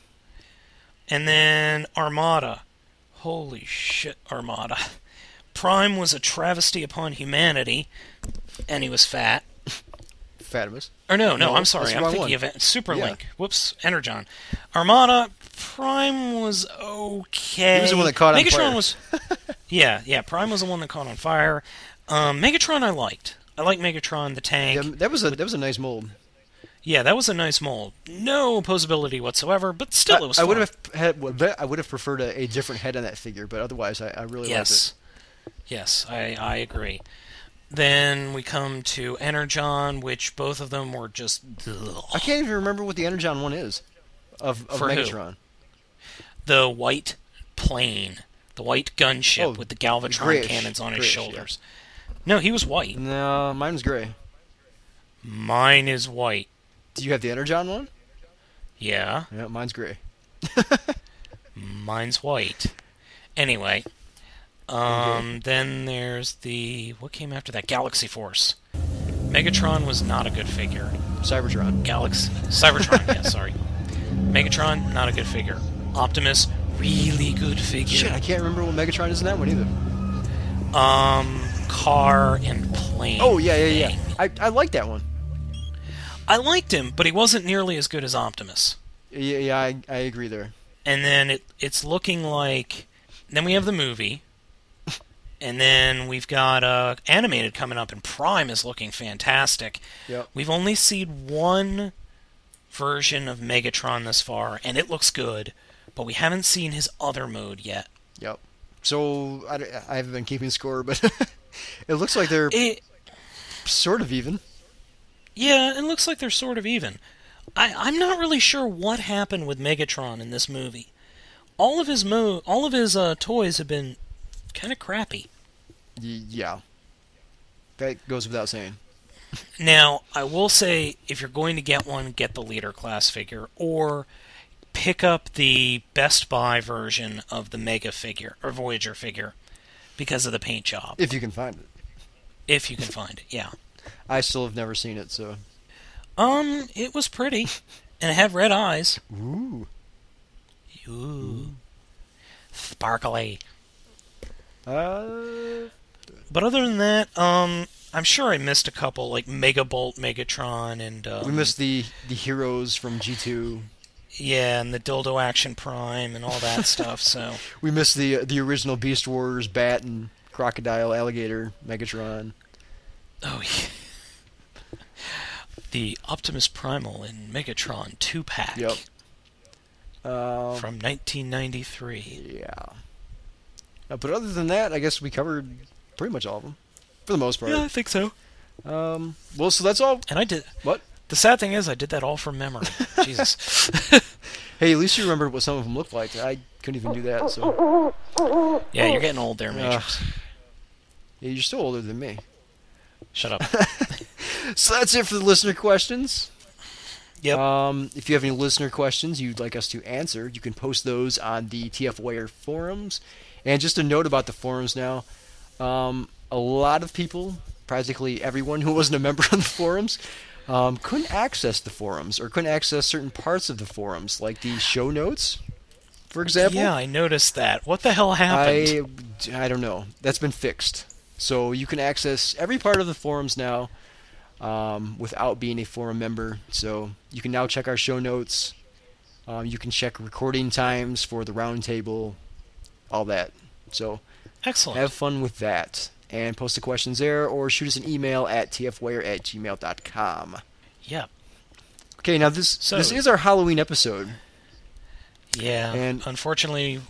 And 1.09 1.27
then 1.27 1.85
Armada. 1.97 2.61
Holy 3.21 3.65
shit, 3.65 4.17
Armada. 4.31 4.77
Prime 5.53 5.95
was 5.95 6.11
a 6.11 6.19
travesty 6.19 6.81
upon 6.81 7.13
humanity, 7.13 7.87
and 8.67 8.83
he 8.83 8.89
was 8.89 9.05
fat. 9.05 9.43
Fatimus. 10.39 10.89
Or 11.07 11.17
no, 11.17 11.37
no, 11.37 11.47
No, 11.51 11.55
I'm 11.55 11.65
sorry. 11.65 11.93
I'm 11.93 12.03
thinking 12.05 12.19
one. 12.21 12.33
of 12.33 12.43
it. 12.43 12.61
Super 12.61 12.93
Yeah. 12.93 13.15
Whoops, 13.37 13.75
Energon. 13.83 14.25
Armada 14.75 15.29
Prime 15.55 16.33
was 16.41 16.65
okay. 16.81 17.75
He 17.75 17.81
was 17.83 17.91
the 17.91 17.97
one 17.97 18.05
that 18.07 18.15
caught 18.15 18.33
on 18.33 18.41
Megatron 18.43 18.51
fire. 18.51 18.75
was 18.75 18.95
Yeah, 19.69 20.01
yeah, 20.05 20.21
Prime 20.23 20.49
was 20.49 20.61
the 20.61 20.67
one 20.67 20.79
that 20.79 20.89
caught 20.89 21.05
on 21.07 21.15
fire. 21.15 21.63
Um, 22.09 22.41
Megatron 22.41 22.81
I 22.83 22.89
liked. 22.89 23.37
I 23.57 23.61
like 23.61 23.79
Megatron 23.79 24.33
the 24.35 24.41
tank. 24.41 24.83
Yeah, 24.83 24.91
that 24.97 25.11
was 25.11 25.23
a 25.23 25.29
that 25.29 25.43
was 25.43 25.53
a 25.53 25.57
nice 25.59 25.77
mold. 25.77 26.09
Yeah, 26.83 27.03
that 27.03 27.15
was 27.15 27.29
a 27.29 27.33
nice 27.33 27.61
mold. 27.61 27.93
No 28.07 28.61
posability 28.61 29.21
whatsoever, 29.21 29.71
but 29.71 29.93
still, 29.93 30.23
it 30.23 30.27
was. 30.27 30.39
I, 30.39 30.43
I 30.43 30.45
would 30.45 30.57
have 30.57 30.75
had. 30.95 31.55
I 31.59 31.65
would 31.65 31.77
have 31.77 31.87
preferred 31.87 32.21
a, 32.21 32.41
a 32.41 32.47
different 32.47 32.81
head 32.81 32.97
on 32.97 33.03
that 33.03 33.17
figure, 33.17 33.45
but 33.45 33.61
otherwise, 33.61 34.01
I, 34.01 34.09
I 34.17 34.23
really 34.23 34.49
Yes. 34.49 34.93
Yes, 35.67 36.05
I, 36.09 36.35
I 36.39 36.55
agree. 36.57 36.99
Then 37.69 38.33
we 38.33 38.43
come 38.43 38.81
to 38.81 39.15
Energon, 39.17 40.01
which 40.01 40.35
both 40.35 40.59
of 40.59 40.71
them 40.71 40.91
were 40.91 41.07
just. 41.07 41.43
ugh. 41.67 42.03
I 42.13 42.19
can't 42.19 42.41
even 42.43 42.53
remember 42.55 42.83
what 42.83 42.95
the 42.95 43.05
Energon 43.05 43.41
one 43.41 43.53
is 43.53 43.81
of, 44.41 44.67
of 44.69 44.77
For 44.77 44.89
who? 44.89 45.01
Megatron. 45.01 45.35
The 46.45 46.67
white 46.67 47.15
plane, 47.55 48.17
the 48.55 48.63
white 48.63 48.91
gunship 48.97 49.45
Oh, 49.45 49.51
with 49.51 49.69
the 49.69 49.75
Galvatron 49.75 50.19
grayish, 50.19 50.47
cannons 50.47 50.79
on 50.79 50.93
his 50.93 51.05
shoulders. 51.05 51.59
No, 52.25 52.39
he 52.39 52.51
was 52.51 52.65
white. 52.65 52.97
No, 52.97 53.53
mine 53.53 53.73
was 53.73 53.83
gray. 53.83 54.11
Mine 55.23 55.87
is 55.87 56.09
white. 56.09 56.47
Do 56.93 57.03
you 57.05 57.11
have 57.11 57.21
the 57.21 57.31
Energon 57.31 57.67
one? 57.69 57.87
Yeah, 58.77 59.25
Yeah, 59.31 59.47
mine's 59.47 59.73
gray. 59.73 59.97
mine's 61.55 62.23
white. 62.23 62.65
Anyway, 63.37 63.83
um, 64.67 65.41
then 65.43 65.85
there's 65.85 66.35
the 66.35 66.95
what 66.99 67.11
came 67.11 67.31
after 67.31 67.51
that? 67.51 67.67
Galaxy 67.67 68.07
Force. 68.07 68.55
Megatron 69.29 69.85
was 69.85 70.01
not 70.01 70.25
a 70.27 70.29
good 70.31 70.47
figure. 70.47 70.91
Cybertron. 71.21 71.83
Galaxy 71.83 72.29
Cybertron, 72.47 73.05
yeah, 73.07 73.21
sorry. 73.37 73.53
Megatron, 74.13 74.93
not 74.93 75.07
a 75.07 75.11
good 75.13 75.27
figure. 75.27 75.59
Optimus, 75.95 76.47
really 76.77 77.33
good 77.33 77.59
figure. 77.59 77.97
Shit, 77.97 78.11
I 78.11 78.19
can't 78.19 78.41
remember 78.41 78.65
what 78.65 78.75
Megatron 78.75 79.09
is 79.09 79.21
in 79.21 79.25
that 79.27 79.37
one 79.37 79.49
either. 79.49 79.67
Um, 80.77 81.41
car 81.67 82.39
and 82.43 82.73
plane. 82.73 83.19
Oh 83.21 83.37
yeah, 83.37 83.55
yeah, 83.57 83.89
yeah. 83.89 83.99
I 84.17 84.31
I 84.39 84.49
like 84.49 84.71
that 84.71 84.87
one. 84.87 85.01
I 86.27 86.37
liked 86.37 86.73
him, 86.73 86.91
but 86.95 87.05
he 87.05 87.11
wasn't 87.11 87.45
nearly 87.45 87.77
as 87.77 87.87
good 87.87 88.03
as 88.03 88.15
Optimus. 88.15 88.77
Yeah, 89.11 89.37
yeah, 89.39 89.57
I, 89.57 89.75
I 89.89 89.97
agree 89.97 90.27
there. 90.27 90.53
And 90.85 91.03
then 91.03 91.29
it 91.29 91.43
it's 91.59 91.83
looking 91.83 92.23
like. 92.23 92.87
Then 93.29 93.45
we 93.45 93.53
have 93.53 93.65
the 93.65 93.71
movie. 93.71 94.23
And 95.43 95.59
then 95.59 96.07
we've 96.07 96.27
got 96.27 96.63
uh, 96.63 96.97
animated 97.07 97.55
coming 97.55 97.75
up, 97.79 97.91
and 97.91 98.03
Prime 98.03 98.51
is 98.51 98.63
looking 98.63 98.91
fantastic. 98.91 99.79
Yep. 100.07 100.29
We've 100.35 100.51
only 100.51 100.75
seen 100.75 101.25
one 101.27 101.93
version 102.69 103.27
of 103.27 103.39
Megatron 103.39 104.05
this 104.05 104.21
far, 104.21 104.61
and 104.63 104.77
it 104.77 104.87
looks 104.87 105.09
good, 105.09 105.51
but 105.95 106.05
we 106.05 106.13
haven't 106.13 106.43
seen 106.43 106.73
his 106.73 106.87
other 106.99 107.27
mode 107.27 107.61
yet. 107.61 107.87
Yep. 108.19 108.39
So 108.83 109.43
I, 109.49 109.55
I 109.89 109.95
haven't 109.95 110.11
been 110.13 110.25
keeping 110.25 110.51
score, 110.51 110.83
but 110.83 111.03
it 111.87 111.95
looks 111.95 112.15
like 112.15 112.29
they're 112.29 112.51
It, 112.53 112.81
sort 113.65 114.01
of 114.01 114.13
even. 114.13 114.39
Yeah, 115.35 115.77
it 115.77 115.83
looks 115.83 116.07
like 116.07 116.19
they're 116.19 116.29
sort 116.29 116.57
of 116.57 116.65
even. 116.65 116.99
I, 117.55 117.73
I'm 117.75 117.97
not 117.97 118.19
really 118.19 118.39
sure 118.39 118.67
what 118.67 118.99
happened 118.99 119.47
with 119.47 119.59
Megatron 119.59 120.19
in 120.21 120.29
this 120.31 120.47
movie. 120.49 120.87
All 121.57 121.79
of 121.79 121.87
his 121.87 122.03
mo, 122.05 122.41
all 122.45 122.65
of 122.65 122.73
his 122.73 122.95
uh, 122.95 123.15
toys 123.19 123.57
have 123.57 123.67
been 123.67 123.95
kind 124.53 124.71
of 124.73 124.79
crappy. 124.79 125.27
Y- 126.01 126.21
yeah. 126.29 126.59
That 127.77 128.05
goes 128.07 128.27
without 128.27 128.49
saying. 128.49 128.73
Now, 129.57 130.01
I 130.13 130.25
will 130.25 130.49
say, 130.49 130.97
if 131.07 131.21
you're 131.21 131.29
going 131.29 131.55
to 131.55 131.61
get 131.61 131.85
one, 131.85 132.11
get 132.11 132.33
the 132.33 132.41
leader 132.41 132.73
class 132.73 133.09
figure, 133.09 133.47
or 133.55 134.05
pick 134.73 135.05
up 135.05 135.31
the 135.35 135.83
Best 135.93 136.27
Buy 136.27 136.59
version 136.59 137.21
of 137.31 137.51
the 137.51 137.57
Mega 137.57 137.93
figure 137.93 138.35
or 138.43 138.51
Voyager 138.51 138.93
figure 138.93 139.33
because 139.95 140.25
of 140.25 140.33
the 140.33 140.39
paint 140.39 140.65
job, 140.65 140.95
If 140.97 141.13
you 141.13 141.21
can 141.21 141.31
find 141.31 141.55
it. 141.55 141.65
if 142.45 142.69
you 142.69 142.75
can 142.75 142.85
find 142.87 143.11
it. 143.19 143.23
Yeah. 143.29 143.51
I 144.09 144.21
still 144.21 144.45
have 144.45 144.55
never 144.55 144.75
seen 144.75 144.97
it, 144.97 145.11
so. 145.11 145.35
Um, 146.17 146.67
it 146.75 146.93
was 146.93 147.07
pretty, 147.07 147.47
and 148.01 148.11
it 148.11 148.13
had 148.15 148.33
red 148.33 148.51
eyes. 148.51 148.99
Ooh. 149.13 149.67
Ooh, 150.87 151.47
sparkly. 152.51 153.39
Uh, 154.65 155.69
But 156.31 156.43
other 156.43 156.61
than 156.65 156.77
that, 156.79 157.15
um, 157.17 157.67
I'm 157.93 158.03
sure 158.03 158.31
I 158.31 158.37
missed 158.37 158.67
a 158.67 158.71
couple 158.71 159.09
like 159.09 159.25
Megabolt, 159.25 159.95
Megatron, 159.97 160.79
and 160.81 161.07
um, 161.07 161.25
we 161.25 161.31
missed 161.31 161.57
the 161.57 161.85
the 162.07 162.15
heroes 162.15 162.75
from 162.75 162.99
G2. 162.99 163.61
yeah, 164.11 164.61
and 164.61 164.73
the 164.73 164.79
Dildo 164.79 165.21
Action 165.21 165.55
Prime 165.55 166.15
and 166.15 166.23
all 166.25 166.39
that 166.39 166.65
stuff. 166.75 167.01
So 167.01 167.35
We 167.61 167.71
missed 167.71 167.95
the 167.95 168.23
the 168.25 168.39
original 168.39 168.75
Beast 168.77 169.07
Wars, 169.07 169.47
Bat 169.47 169.83
and 169.83 170.09
Crocodile, 170.31 170.93
Alligator, 170.93 171.53
Megatron. 171.67 172.31
Oh 173.23 173.41
yeah, 173.43 174.77
the 175.71 175.97
Optimus 176.07 176.47
Primal 176.47 177.03
and 177.03 177.33
Megatron 177.33 177.97
two 177.99 178.23
pack 178.23 178.57
Yep. 178.57 178.71
Um, 180.03 180.57
from 180.57 180.79
1993. 180.79 182.39
yeah. 182.39 182.49
Uh, 183.89 183.97
but 183.97 184.09
other 184.11 184.29
than 184.31 184.47
that, 184.47 184.73
I 184.73 184.79
guess 184.79 185.01
we 185.01 185.09
covered 185.11 185.47
pretty 185.97 186.11
much 186.11 186.25
all 186.25 186.37
of 186.37 186.43
them, 186.43 186.55
for 187.05 187.13
the 187.13 187.19
most 187.19 187.39
part. 187.39 187.51
Yeah, 187.51 187.61
I 187.63 187.67
think 187.67 187.87
so. 187.89 188.11
Um, 188.65 189.15
well, 189.37 189.51
so 189.51 189.63
that's 189.63 189.79
all. 189.81 190.01
And 190.09 190.17
I 190.17 190.23
did. 190.23 190.43
What? 190.63 190.81
The 191.09 191.15
sad 191.15 191.39
thing 191.39 191.53
is, 191.53 191.67
I 191.69 191.75
did 191.75 191.89
that 191.89 192.03
all 192.03 192.17
from 192.17 192.37
memory. 192.37 192.65
Jesus. 193.03 193.69
Hey, 194.59 194.73
at 194.73 194.77
least 194.77 194.95
you 194.95 195.05
remembered 195.05 195.33
what 195.33 195.41
some 195.41 195.57
of 195.57 195.63
them 195.63 195.75
looked 195.75 195.91
like. 195.91 196.15
I 196.15 196.37
couldn't 196.61 196.79
even 196.79 196.93
do 196.93 197.01
that. 197.01 197.31
So 197.31 197.95
Yeah, 198.71 198.91
you're 198.91 199.01
getting 199.01 199.17
old 199.17 199.39
there, 199.39 199.51
Matrix. 199.51 199.99
yeah, 201.19 201.29
you're 201.31 201.41
still 201.41 201.61
older 201.61 201.81
than 201.81 201.97
me. 201.97 202.19
Shut 203.13 203.31
up. 203.33 203.43
So 204.55 204.73
that's 204.73 204.95
it 204.95 205.07
for 205.07 205.15
the 205.15 205.23
listener 205.23 205.53
questions. 205.53 206.29
Yep. 207.21 207.37
Um, 207.37 207.89
if 207.95 208.09
you 208.09 208.15
have 208.15 208.23
any 208.23 208.35
listener 208.35 208.69
questions 208.69 209.21
you'd 209.21 209.39
like 209.39 209.55
us 209.55 209.67
to 209.69 209.83
answer, 209.83 210.27
you 210.27 210.41
can 210.41 210.53
post 210.53 210.83
those 210.83 211.17
on 211.17 211.49
the 211.49 211.69
TF 211.69 211.99
Wire 211.99 212.27
forums. 212.27 212.99
And 213.45 213.61
just 213.61 213.77
a 213.77 213.83
note 213.83 214.05
about 214.05 214.25
the 214.25 214.33
forums 214.33 214.75
now, 214.75 215.05
um, 215.59 216.09
a 216.31 216.37
lot 216.37 216.83
of 216.83 216.93
people, 216.93 217.37
practically 217.67 218.21
everyone 218.23 218.61
who 218.61 218.73
wasn't 218.75 218.95
a 218.95 218.99
member 218.99 219.23
of 219.23 219.29
the 219.31 219.41
forums, 219.41 219.99
um, 220.47 220.77
couldn't 220.77 221.13
access 221.13 221.59
the 221.59 221.69
forums 221.69 222.19
or 222.19 222.27
couldn't 222.29 222.51
access 222.51 222.85
certain 222.85 223.11
parts 223.11 223.49
of 223.49 223.57
the 223.57 223.65
forums, 223.65 224.19
like 224.19 224.41
the 224.41 224.57
show 224.57 224.89
notes, 224.89 225.37
for 226.09 226.23
example. 226.23 226.59
yeah, 226.59 226.73
I 226.73 226.87
noticed 226.87 227.35
that. 227.35 227.65
What 227.65 227.83
the 227.83 227.93
hell 227.93 228.13
happened? 228.13 228.89
I 229.31 229.45
I 229.45 229.47
don't 229.47 229.61
know. 229.61 229.85
That's 230.01 230.17
been 230.19 230.31
fixed. 230.31 230.90
So 231.21 231.51
you 231.51 231.67
can 231.67 231.79
access 231.79 232.33
every 232.39 232.57
part 232.57 232.81
of 232.81 232.87
the 232.87 232.95
forums 232.95 233.37
now 233.37 233.69
um, 234.41 234.97
without 234.97 235.39
being 235.39 235.59
a 235.59 235.63
forum 235.63 235.99
member. 235.99 236.39
So 236.49 236.91
you 237.11 237.21
can 237.21 237.31
now 237.31 237.45
check 237.45 237.67
our 237.67 237.77
show 237.77 237.99
notes. 237.99 238.55
Um, 239.27 239.45
you 239.45 239.59
can 239.59 239.69
check 239.69 239.99
recording 239.99 240.49
times 240.49 241.03
for 241.03 241.23
the 241.23 241.31
roundtable, 241.31 242.15
all 242.89 243.05
that. 243.05 243.33
So 243.71 243.99
Excellent. 244.43 244.79
have 244.79 244.91
fun 244.91 245.21
with 245.21 245.37
that. 245.37 245.91
And 246.09 246.35
post 246.35 246.55
the 246.55 246.61
questions 246.61 246.97
there 246.97 247.27
or 247.27 247.51
shoot 247.51 247.67
us 247.67 247.75
an 247.77 247.87
email 247.87 248.25
at 248.25 248.49
tfwire 248.51 249.05
at 249.05 249.21
gmail.com. 249.21 250.37
Yep. 250.85 251.09
Okay, 251.99 252.17
now 252.17 252.29
this 252.29 252.57
So- 252.59 252.77
this 252.77 252.91
is 252.91 253.05
our 253.05 253.17
Halloween 253.17 253.59
episode. 253.59 254.15
Yeah. 255.37 255.71
And- 255.71 256.01
unfortunately, 256.07 256.81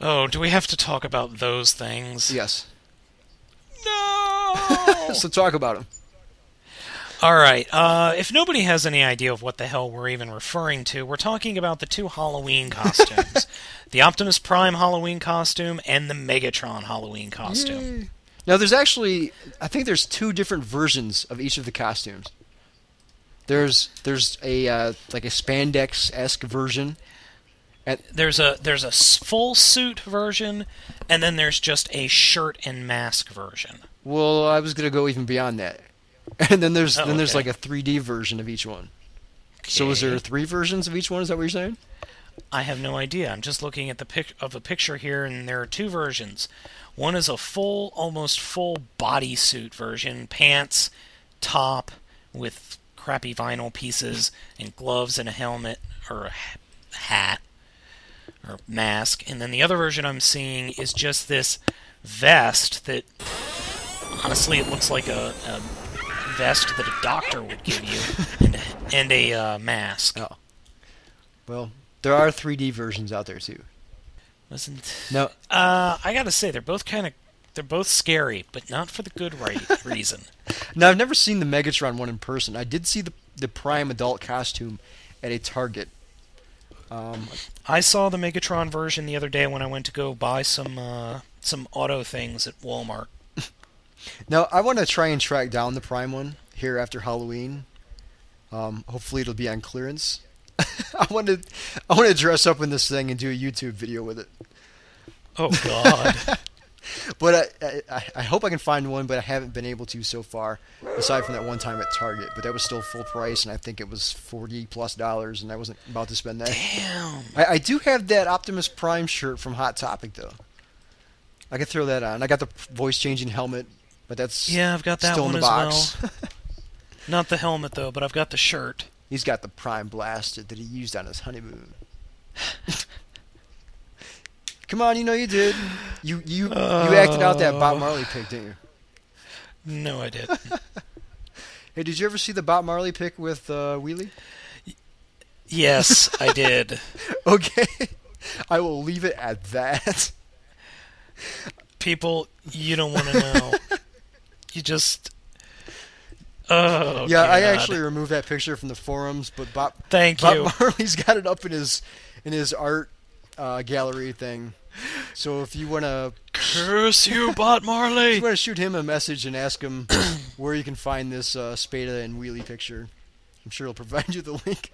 oh, 0.00 0.26
do 0.26 0.40
we 0.40 0.48
have 0.48 0.66
to 0.68 0.76
talk 0.76 1.04
about 1.04 1.36
those 1.36 1.74
things? 1.74 2.30
Yes. 2.32 2.64
No. 4.56 4.92
So 5.14 5.28
talk 5.28 5.54
about 5.54 5.76
them. 5.76 5.86
All 7.22 7.34
right. 7.34 7.66
Uh, 7.72 8.12
if 8.18 8.32
nobody 8.32 8.62
has 8.62 8.84
any 8.84 9.02
idea 9.02 9.32
of 9.32 9.40
what 9.40 9.56
the 9.56 9.66
hell 9.66 9.90
we're 9.90 10.08
even 10.08 10.30
referring 10.30 10.84
to, 10.84 11.06
we're 11.06 11.16
talking 11.16 11.56
about 11.56 11.80
the 11.80 11.86
two 11.86 12.08
Halloween 12.08 12.68
costumes: 12.68 13.46
the 13.90 14.02
Optimus 14.02 14.38
Prime 14.38 14.74
Halloween 14.74 15.18
costume 15.18 15.80
and 15.86 16.10
the 16.10 16.14
Megatron 16.14 16.82
Halloween 16.82 17.30
costume. 17.30 18.10
Now, 18.46 18.56
there's 18.56 18.72
actually, 18.72 19.32
I 19.60 19.68
think 19.68 19.86
there's 19.86 20.04
two 20.06 20.32
different 20.32 20.64
versions 20.64 21.24
of 21.24 21.40
each 21.40 21.56
of 21.56 21.64
the 21.64 21.72
costumes. 21.72 22.26
There's 23.46 23.88
there's 24.02 24.38
a 24.42 24.68
uh, 24.68 24.92
like 25.12 25.24
a 25.24 25.28
spandex 25.28 26.10
esque 26.12 26.42
version. 26.42 26.96
And 27.86 28.00
There's 28.12 28.40
a 28.40 28.56
there's 28.60 28.82
a 28.82 28.90
full 28.90 29.54
suit 29.54 30.00
version, 30.00 30.66
and 31.08 31.22
then 31.22 31.36
there's 31.36 31.60
just 31.60 31.88
a 31.92 32.08
shirt 32.08 32.58
and 32.64 32.86
mask 32.86 33.30
version. 33.30 33.82
Well, 34.06 34.46
I 34.46 34.60
was 34.60 34.72
gonna 34.72 34.90
go 34.90 35.08
even 35.08 35.24
beyond 35.24 35.58
that, 35.58 35.80
and 36.50 36.62
then 36.62 36.74
there's 36.74 36.96
Oh, 36.96 37.04
then 37.04 37.16
there's 37.16 37.34
like 37.34 37.48
a 37.48 37.52
3D 37.52 37.98
version 37.98 38.38
of 38.38 38.48
each 38.48 38.64
one. 38.64 38.90
So 39.64 39.90
is 39.90 40.00
there 40.00 40.16
three 40.20 40.44
versions 40.44 40.86
of 40.86 40.94
each 40.94 41.10
one? 41.10 41.22
Is 41.22 41.28
that 41.28 41.36
what 41.36 41.42
you're 41.42 41.48
saying? 41.48 41.76
I 42.52 42.62
have 42.62 42.80
no 42.80 42.96
idea. 42.96 43.32
I'm 43.32 43.40
just 43.40 43.64
looking 43.64 43.90
at 43.90 43.98
the 43.98 44.04
pic 44.04 44.34
of 44.40 44.54
a 44.54 44.60
picture 44.60 44.96
here, 44.96 45.24
and 45.24 45.48
there 45.48 45.60
are 45.60 45.66
two 45.66 45.88
versions. 45.88 46.48
One 46.94 47.16
is 47.16 47.28
a 47.28 47.36
full, 47.36 47.92
almost 47.96 48.38
full 48.38 48.76
bodysuit 48.96 49.74
version, 49.74 50.28
pants, 50.28 50.88
top 51.40 51.90
with 52.32 52.78
crappy 52.94 53.34
vinyl 53.34 53.72
pieces, 53.72 54.30
and 54.56 54.76
gloves 54.76 55.18
and 55.18 55.28
a 55.28 55.32
helmet 55.32 55.80
or 56.08 56.26
a 56.26 56.96
hat 56.96 57.40
or 58.46 58.58
mask. 58.68 59.28
And 59.28 59.40
then 59.40 59.50
the 59.50 59.62
other 59.62 59.76
version 59.76 60.04
I'm 60.04 60.20
seeing 60.20 60.74
is 60.78 60.92
just 60.92 61.26
this 61.26 61.58
vest 62.04 62.86
that, 62.86 63.04
honestly, 64.24 64.58
it 64.58 64.68
looks 64.68 64.90
like 64.90 65.08
a, 65.08 65.32
a 65.46 65.60
vest 66.36 66.68
that 66.76 66.86
a 66.86 66.94
doctor 67.02 67.42
would 67.42 67.62
give 67.64 67.82
you, 67.84 68.46
and, 68.46 68.60
and 68.92 69.12
a 69.12 69.32
uh, 69.32 69.58
mask. 69.58 70.18
Oh. 70.18 70.36
Well, 71.48 71.70
there 72.02 72.14
are 72.14 72.28
3D 72.28 72.72
versions 72.72 73.12
out 73.12 73.26
there 73.26 73.38
too. 73.38 73.62
Wasn't? 74.50 74.94
No, 75.12 75.30
Uh, 75.50 75.98
I 76.04 76.12
gotta 76.14 76.30
say 76.30 76.50
they're 76.50 76.60
both 76.62 76.84
kind 76.84 77.06
of 77.06 77.12
they're 77.54 77.64
both 77.64 77.86
scary, 77.88 78.44
but 78.52 78.68
not 78.68 78.90
for 78.90 79.02
the 79.02 79.10
good 79.10 79.34
right 79.40 79.84
reason. 79.84 80.22
now 80.74 80.90
I've 80.90 80.96
never 80.96 81.14
seen 81.14 81.40
the 81.40 81.46
Megatron 81.46 81.96
one 81.96 82.08
in 82.08 82.18
person. 82.18 82.54
I 82.56 82.64
did 82.64 82.86
see 82.86 83.00
the 83.00 83.12
the 83.36 83.48
Prime 83.48 83.90
adult 83.90 84.20
costume 84.20 84.78
at 85.22 85.32
a 85.32 85.38
Target. 85.38 85.88
Um, 86.90 87.28
I 87.66 87.80
saw 87.80 88.08
the 88.08 88.16
Megatron 88.18 88.70
version 88.70 89.06
the 89.06 89.16
other 89.16 89.28
day 89.28 89.46
when 89.48 89.62
I 89.62 89.66
went 89.66 89.86
to 89.86 89.92
go 89.92 90.14
buy 90.14 90.42
some 90.42 90.78
uh, 90.78 91.20
some 91.40 91.66
auto 91.72 92.02
things 92.04 92.46
at 92.46 92.60
Walmart. 92.60 93.06
Now 94.28 94.48
I 94.52 94.60
want 94.60 94.78
to 94.78 94.86
try 94.86 95.08
and 95.08 95.20
track 95.20 95.50
down 95.50 95.74
the 95.74 95.80
Prime 95.80 96.12
one 96.12 96.36
here 96.54 96.78
after 96.78 97.00
Halloween. 97.00 97.64
Um, 98.52 98.84
hopefully 98.88 99.22
it'll 99.22 99.34
be 99.34 99.48
on 99.48 99.60
clearance. 99.60 100.20
I 100.58 101.06
want 101.10 101.26
to 101.26 101.40
I 101.88 101.94
want 101.94 102.08
to 102.08 102.14
dress 102.14 102.46
up 102.46 102.60
in 102.60 102.70
this 102.70 102.88
thing 102.88 103.10
and 103.10 103.18
do 103.18 103.30
a 103.30 103.34
YouTube 103.34 103.72
video 103.72 104.02
with 104.02 104.18
it. 104.18 104.28
Oh 105.38 105.50
God! 105.64 106.38
But 107.18 107.52
I, 107.62 107.82
I, 107.90 108.04
I 108.16 108.22
hope 108.22 108.44
I 108.44 108.48
can 108.48 108.58
find 108.58 108.90
one, 108.90 109.06
but 109.06 109.18
I 109.18 109.20
haven't 109.20 109.52
been 109.52 109.66
able 109.66 109.86
to 109.86 110.02
so 110.02 110.22
far, 110.22 110.58
aside 110.96 111.24
from 111.24 111.34
that 111.34 111.44
one 111.44 111.58
time 111.58 111.80
at 111.80 111.92
Target. 111.92 112.30
But 112.34 112.44
that 112.44 112.52
was 112.52 112.62
still 112.62 112.82
full 112.82 113.04
price, 113.04 113.44
and 113.44 113.52
I 113.52 113.56
think 113.56 113.80
it 113.80 113.88
was 113.88 114.12
forty 114.12 114.66
plus 114.66 114.94
dollars, 114.94 115.42
and 115.42 115.50
I 115.50 115.56
wasn't 115.56 115.78
about 115.90 116.08
to 116.08 116.16
spend 116.16 116.40
that. 116.40 116.48
Damn. 116.48 117.22
I, 117.36 117.54
I 117.54 117.58
do 117.58 117.78
have 117.80 118.08
that 118.08 118.26
Optimus 118.26 118.68
Prime 118.68 119.06
shirt 119.06 119.38
from 119.38 119.54
Hot 119.54 119.76
Topic 119.76 120.14
though. 120.14 120.32
I 121.50 121.58
could 121.58 121.68
throw 121.68 121.86
that 121.86 122.02
on. 122.02 122.22
I 122.22 122.26
got 122.26 122.40
the 122.40 122.48
voice 122.72 122.98
changing 122.98 123.28
helmet, 123.28 123.66
but 124.08 124.16
that's 124.16 124.48
Yeah, 124.48 124.74
I've 124.74 124.82
got 124.82 125.00
that 125.00 125.12
still 125.12 125.26
one 125.26 125.34
in 125.34 125.40
the 125.40 125.46
as 125.46 125.96
box. 125.96 126.10
Not 127.08 127.28
the 127.28 127.36
helmet 127.36 127.72
though, 127.72 127.90
but 127.90 128.02
I've 128.02 128.12
got 128.12 128.30
the 128.30 128.36
shirt. 128.36 128.86
He's 129.08 129.24
got 129.24 129.42
the 129.42 129.48
Prime 129.48 129.88
Blaster 129.88 130.42
that 130.42 130.58
he 130.58 130.64
used 130.64 130.96
on 130.96 131.06
his 131.06 131.20
honeymoon. 131.20 131.74
Come 134.68 134.82
on, 134.82 134.96
you 134.96 135.04
know 135.04 135.12
you 135.12 135.28
did. 135.28 135.54
You 136.02 136.22
you 136.26 136.48
you 136.48 136.52
acted 136.52 137.22
out 137.22 137.38
that 137.38 137.52
Bob 137.52 137.78
Marley 137.78 138.04
pick, 138.04 138.28
didn't 138.28 138.46
you? 138.46 138.54
No, 139.64 140.00
I 140.00 140.10
didn't. 140.10 140.40
Hey, 141.74 141.82
did 141.82 141.98
you 141.98 142.06
ever 142.06 142.16
see 142.16 142.32
the 142.32 142.40
Bob 142.42 142.64
Marley 142.64 142.90
pick 142.90 143.18
with 143.18 143.50
uh, 143.50 143.78
Wheelie? 143.78 144.08
yes, 145.46 146.08
I 146.18 146.32
did. 146.32 146.80
Okay, 147.26 147.66
I 148.48 148.60
will 148.60 148.82
leave 148.82 149.04
it 149.04 149.14
at 149.18 149.44
that. 149.50 150.10
People, 151.78 152.28
you 152.50 152.76
don't 152.76 152.94
want 152.94 153.08
to 153.08 153.20
know. 153.20 153.52
You 154.56 154.62
just. 154.62 155.10
Oh. 156.48 157.06
yeah, 157.08 157.22
I 157.22 157.42
actually 157.42 157.78
removed 157.78 158.10
that 158.10 158.24
picture 158.24 158.56
from 158.56 158.70
the 158.70 158.74
forums, 158.74 159.30
but 159.36 159.52
Bob 159.52 159.74
Thank 159.90 160.22
Bob 160.22 160.36
you. 160.36 160.42
Marley's 160.60 160.96
got 160.96 161.18
it 161.18 161.26
up 161.26 161.44
in 161.44 161.52
his 161.52 161.82
in 162.24 162.32
his 162.32 162.54
art 162.54 162.88
uh, 163.36 163.60
gallery 163.62 164.12
thing. 164.12 164.54
So 165.12 165.42
if 165.42 165.54
you 165.54 165.68
want 165.68 165.84
to 165.84 166.14
Curse 166.32 167.06
you, 167.06 167.34
Bot 167.34 167.58
if 167.62 167.66
Marley. 167.66 168.14
you 168.16 168.22
want 168.22 168.32
to 168.32 168.36
shoot 168.36 168.56
him 168.56 168.74
a 168.74 168.82
message 168.82 169.26
and 169.26 169.36
ask 169.36 169.60
him 169.60 169.88
where 170.38 170.54
you 170.54 170.64
can 170.64 170.74
find 170.74 171.12
this 171.12 171.36
uh, 171.36 171.54
Spada 171.54 172.00
and 172.00 172.14
Wheelie 172.14 172.44
picture, 172.44 172.88
I'm 173.44 173.50
sure 173.50 173.66
he'll 173.66 173.74
provide 173.74 174.14
you 174.14 174.22
the 174.22 174.40
link. 174.46 174.72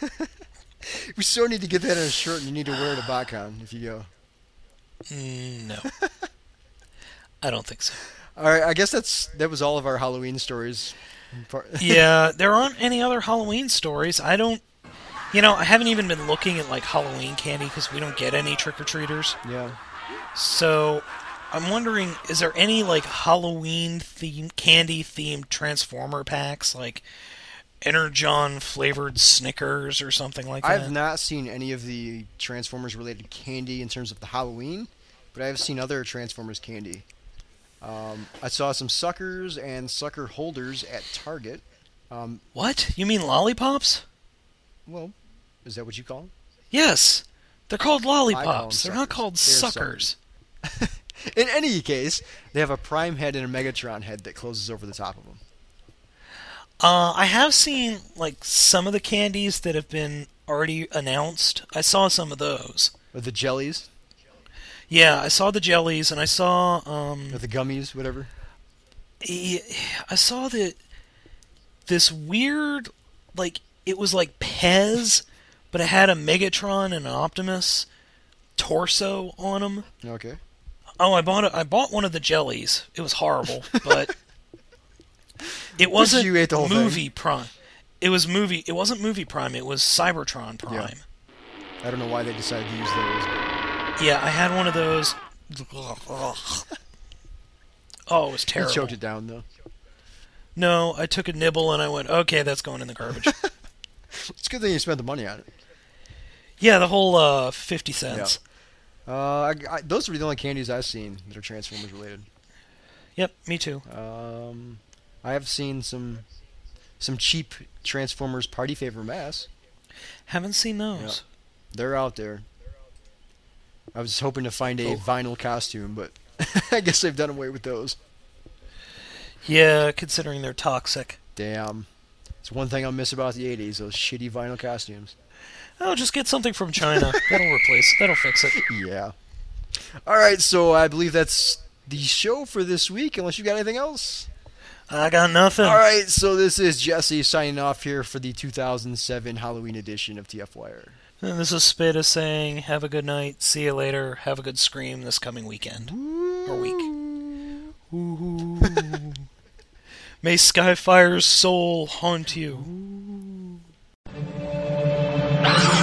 we 1.16 1.22
so 1.22 1.46
need 1.46 1.60
to 1.60 1.68
get 1.68 1.82
that 1.82 1.96
on 1.96 2.02
a 2.02 2.08
shirt, 2.08 2.38
and 2.38 2.46
you 2.46 2.52
need 2.52 2.66
to 2.66 2.72
wear 2.72 2.92
it 2.92 2.98
at 2.98 3.04
BotCon 3.04 3.62
if 3.62 3.72
you 3.72 3.80
go. 3.82 4.04
Mm, 5.04 5.66
no. 5.68 6.08
I 7.42 7.50
don't 7.50 7.66
think 7.66 7.82
so. 7.82 7.94
All 8.36 8.44
right, 8.44 8.62
I 8.62 8.74
guess 8.74 8.90
that's 8.90 9.26
that 9.38 9.48
was 9.50 9.62
all 9.62 9.78
of 9.78 9.86
our 9.86 9.98
Halloween 9.98 10.38
stories. 10.38 10.94
Yeah, 11.80 12.32
there 12.34 12.54
aren't 12.54 12.80
any 12.80 13.02
other 13.02 13.20
Halloween 13.20 13.68
stories. 13.68 14.20
I 14.20 14.36
don't. 14.36 14.62
You 15.32 15.42
know, 15.42 15.54
I 15.54 15.64
haven't 15.64 15.88
even 15.88 16.06
been 16.08 16.26
looking 16.26 16.58
at 16.58 16.70
like 16.70 16.82
Halloween 16.84 17.34
candy 17.34 17.66
because 17.66 17.92
we 17.92 18.00
don't 18.00 18.16
get 18.16 18.32
any 18.32 18.56
trick 18.56 18.80
or 18.80 18.84
treaters. 18.84 19.34
yeah. 19.48 19.72
So, 20.34 21.02
I'm 21.52 21.68
wondering, 21.70 22.10
is 22.30 22.38
there 22.38 22.52
any 22.56 22.82
like 22.82 23.04
Halloween 23.04 23.98
theme 24.00 24.50
candy 24.56 25.02
themed 25.02 25.48
Transformer 25.48 26.22
packs, 26.24 26.74
like 26.74 27.02
Energon 27.82 28.60
flavored 28.60 29.18
Snickers 29.18 30.00
or 30.00 30.10
something 30.10 30.46
like 30.46 30.62
that? 30.62 30.80
I've 30.82 30.92
not 30.92 31.18
seen 31.18 31.48
any 31.48 31.72
of 31.72 31.84
the 31.84 32.24
Transformers 32.38 32.96
related 32.96 33.30
candy 33.30 33.82
in 33.82 33.88
terms 33.88 34.10
of 34.10 34.20
the 34.20 34.26
Halloween, 34.26 34.88
but 35.34 35.42
I 35.42 35.46
have 35.46 35.58
seen 35.58 35.78
other 35.78 36.04
Transformers 36.04 36.58
candy. 36.58 37.02
Um, 37.82 38.26
I 38.42 38.48
saw 38.48 38.72
some 38.72 38.88
suckers 38.88 39.56
and 39.58 39.90
sucker 39.90 40.26
holders 40.26 40.82
at 40.84 41.02
Target. 41.12 41.60
Um, 42.10 42.40
What? 42.52 42.90
You 42.96 43.06
mean 43.06 43.22
lollipops? 43.22 44.04
well, 44.86 45.10
is 45.64 45.74
that 45.74 45.84
what 45.84 45.98
you 45.98 46.04
call 46.04 46.20
them? 46.20 46.30
Yes. 46.70 47.24
They're 47.68 47.78
called 47.78 48.04
lollipops. 48.04 48.82
They're 48.84 48.94
not 48.94 49.08
called 49.08 49.34
They're 49.34 49.38
suckers. 49.54 50.16
In 51.36 51.48
any 51.48 51.80
case, 51.80 52.22
they 52.52 52.60
have 52.60 52.70
a 52.70 52.76
Prime 52.76 53.16
head 53.16 53.34
and 53.34 53.44
a 53.44 53.48
Megatron 53.58 54.02
head 54.02 54.20
that 54.24 54.34
closes 54.36 54.70
over 54.70 54.86
the 54.86 54.92
top 54.92 55.16
of 55.16 55.24
them. 55.24 55.38
Uh, 56.80 57.12
I 57.16 57.24
have 57.24 57.54
seen 57.54 57.98
like 58.16 58.44
some 58.44 58.86
of 58.86 58.92
the 58.92 59.00
candies 59.00 59.60
that 59.60 59.74
have 59.74 59.88
been 59.88 60.26
already 60.46 60.86
announced. 60.92 61.64
I 61.74 61.80
saw 61.80 62.08
some 62.08 62.30
of 62.30 62.38
those. 62.38 62.90
Or 63.14 63.20
the 63.20 63.32
jellies, 63.32 63.88
Yeah, 64.88 65.20
I 65.20 65.28
saw 65.28 65.50
the 65.50 65.60
jellies, 65.60 66.12
and 66.12 66.20
I 66.20 66.26
saw 66.26 66.80
um, 66.88 67.30
the 67.30 67.48
gummies, 67.48 67.94
whatever. 67.94 68.28
I 69.28 70.14
saw 70.14 70.48
that 70.48 70.74
this 71.86 72.12
weird, 72.12 72.88
like 73.36 73.60
it 73.84 73.98
was 73.98 74.14
like 74.14 74.38
Pez, 74.38 75.24
but 75.72 75.80
it 75.80 75.88
had 75.88 76.08
a 76.10 76.14
Megatron 76.14 76.86
and 76.86 77.06
an 77.06 77.06
Optimus 77.06 77.86
torso 78.56 79.34
on 79.38 79.60
them. 79.62 79.84
Okay. 80.04 80.34
Oh, 80.98 81.14
I 81.14 81.20
bought 81.20 81.44
a, 81.44 81.56
I 81.56 81.64
bought 81.64 81.92
one 81.92 82.04
of 82.04 82.12
the 82.12 82.20
jellies. 82.20 82.86
It 82.94 83.00
was 83.00 83.14
horrible, 83.14 83.62
but 83.84 84.14
it 85.78 85.90
wasn't 85.90 86.24
you 86.24 86.36
ate 86.36 86.50
the 86.50 86.56
whole 86.56 86.68
thing. 86.68 86.78
movie 86.78 87.08
prime. 87.10 87.46
It 88.00 88.10
was 88.10 88.28
movie. 88.28 88.64
It 88.66 88.72
wasn't 88.72 89.00
movie 89.00 89.24
prime. 89.24 89.54
It 89.54 89.66
was 89.66 89.80
Cybertron 89.82 90.58
prime. 90.58 90.74
Yeah. 90.74 90.90
I 91.84 91.90
don't 91.90 92.00
know 92.00 92.08
why 92.08 92.22
they 92.22 92.32
decided 92.32 92.68
to 92.68 92.76
use 92.76 92.90
those. 92.92 93.24
But 93.24 93.45
Yeah, 94.00 94.20
I 94.22 94.28
had 94.28 94.54
one 94.54 94.66
of 94.66 94.74
those. 94.74 95.14
Oh, 98.08 98.28
it 98.28 98.32
was 98.32 98.44
terrible. 98.44 98.72
terrible. 98.72 98.72
choked 98.72 98.92
it 98.92 99.00
down 99.00 99.26
though. 99.26 99.42
No, 100.54 100.94
I 100.96 101.06
took 101.06 101.28
a 101.28 101.32
nibble 101.32 101.72
and 101.72 101.82
I 101.82 101.88
went, 101.88 102.08
okay, 102.08 102.42
that's 102.42 102.62
going 102.62 102.80
in 102.80 102.88
the 102.88 102.94
garbage. 102.94 103.26
It's 104.30 104.48
good 104.48 104.62
that 104.62 104.70
you 104.70 104.78
spent 104.78 104.96
the 104.96 105.04
money 105.04 105.26
on 105.26 105.40
it. 105.40 105.46
yeah, 106.58 106.78
the 106.78 106.88
whole 106.88 107.16
uh, 107.16 107.50
fifty 107.50 107.92
cents. 107.92 108.38
Uh, 109.06 109.12
I, 109.12 109.54
I, 109.70 109.80
those 109.82 110.08
are 110.08 110.16
the 110.16 110.24
only 110.24 110.36
candies 110.36 110.70
I've 110.70 110.86
seen 110.86 111.18
that 111.28 111.36
are 111.36 111.42
Transformers 111.42 111.92
related. 111.92 112.22
Yep, 113.16 113.32
me 113.46 113.58
too. 113.58 113.82
Um, 113.92 114.78
I 115.22 115.32
have 115.32 115.48
seen 115.48 115.82
some 115.82 116.20
some 116.98 117.18
cheap 117.18 117.54
Transformers 117.84 118.46
party 118.46 118.74
favor 118.74 119.04
masks. 119.04 119.48
Haven't 120.26 120.54
seen 120.54 120.78
those. 120.78 121.22
They're 121.72 121.94
out 121.94 122.16
there. 122.16 122.40
I 123.96 124.00
was 124.00 124.20
hoping 124.20 124.44
to 124.44 124.50
find 124.50 124.78
a 124.80 124.88
Oh. 124.92 124.96
vinyl 124.96 125.38
costume, 125.38 125.94
but 125.94 126.12
I 126.72 126.80
guess 126.80 127.00
they've 127.00 127.16
done 127.16 127.30
away 127.30 127.48
with 127.48 127.62
those. 127.62 127.96
Yeah, 129.46 129.92
considering 129.92 130.42
they're 130.42 130.52
toxic. 130.52 131.18
Damn. 131.34 131.86
It's 132.40 132.52
one 132.52 132.68
thing 132.68 132.84
I'll 132.84 132.92
miss 132.92 133.12
about 133.12 133.34
the 133.34 133.44
80s, 133.56 133.78
those 133.78 133.94
shitty 133.94 134.30
vinyl 134.30 134.58
costumes. 134.58 135.14
Oh, 135.80 135.94
just 135.94 136.12
get 136.12 136.26
something 136.26 136.52
from 136.52 136.72
China. 136.72 137.12
That'll 137.30 137.52
replace. 137.54 137.94
That'll 137.98 138.14
fix 138.16 138.44
it. 138.44 138.52
Yeah. 138.86 139.12
All 140.06 140.16
right, 140.16 140.40
so 140.40 140.72
I 140.72 140.88
believe 140.88 141.12
that's 141.12 141.58
the 141.86 141.98
show 141.98 142.44
for 142.44 142.64
this 142.64 142.90
week, 142.90 143.18
unless 143.18 143.38
you 143.38 143.44
got 143.44 143.56
anything 143.56 143.76
else. 143.76 144.28
I 144.88 145.10
got 145.10 145.30
nothing. 145.32 145.64
All 145.66 145.76
right, 145.76 146.08
so 146.08 146.36
this 146.36 146.58
is 146.58 146.80
Jesse 146.80 147.22
signing 147.24 147.58
off 147.58 147.82
here 147.82 148.02
for 148.04 148.18
the 148.20 148.32
2007 148.32 149.36
Halloween 149.36 149.74
edition 149.74 150.18
of 150.18 150.28
TF 150.28 150.54
Wire. 150.54 150.92
And 151.22 151.38
this 151.38 151.50
is 151.50 151.64
Spada 151.64 152.02
saying, 152.02 152.58
have 152.58 152.84
a 152.84 152.90
good 152.90 153.04
night, 153.06 153.42
see 153.42 153.64
you 153.64 153.72
later, 153.74 154.16
have 154.16 154.38
a 154.38 154.42
good 154.42 154.58
scream 154.58 155.02
this 155.02 155.18
coming 155.18 155.46
weekend. 155.46 155.90
Or 156.46 156.56
week. 156.56 156.76
May 160.22 160.34
Skyfire's 160.36 161.24
soul 161.24 161.86
haunt 161.86 162.36
you. 162.36 163.60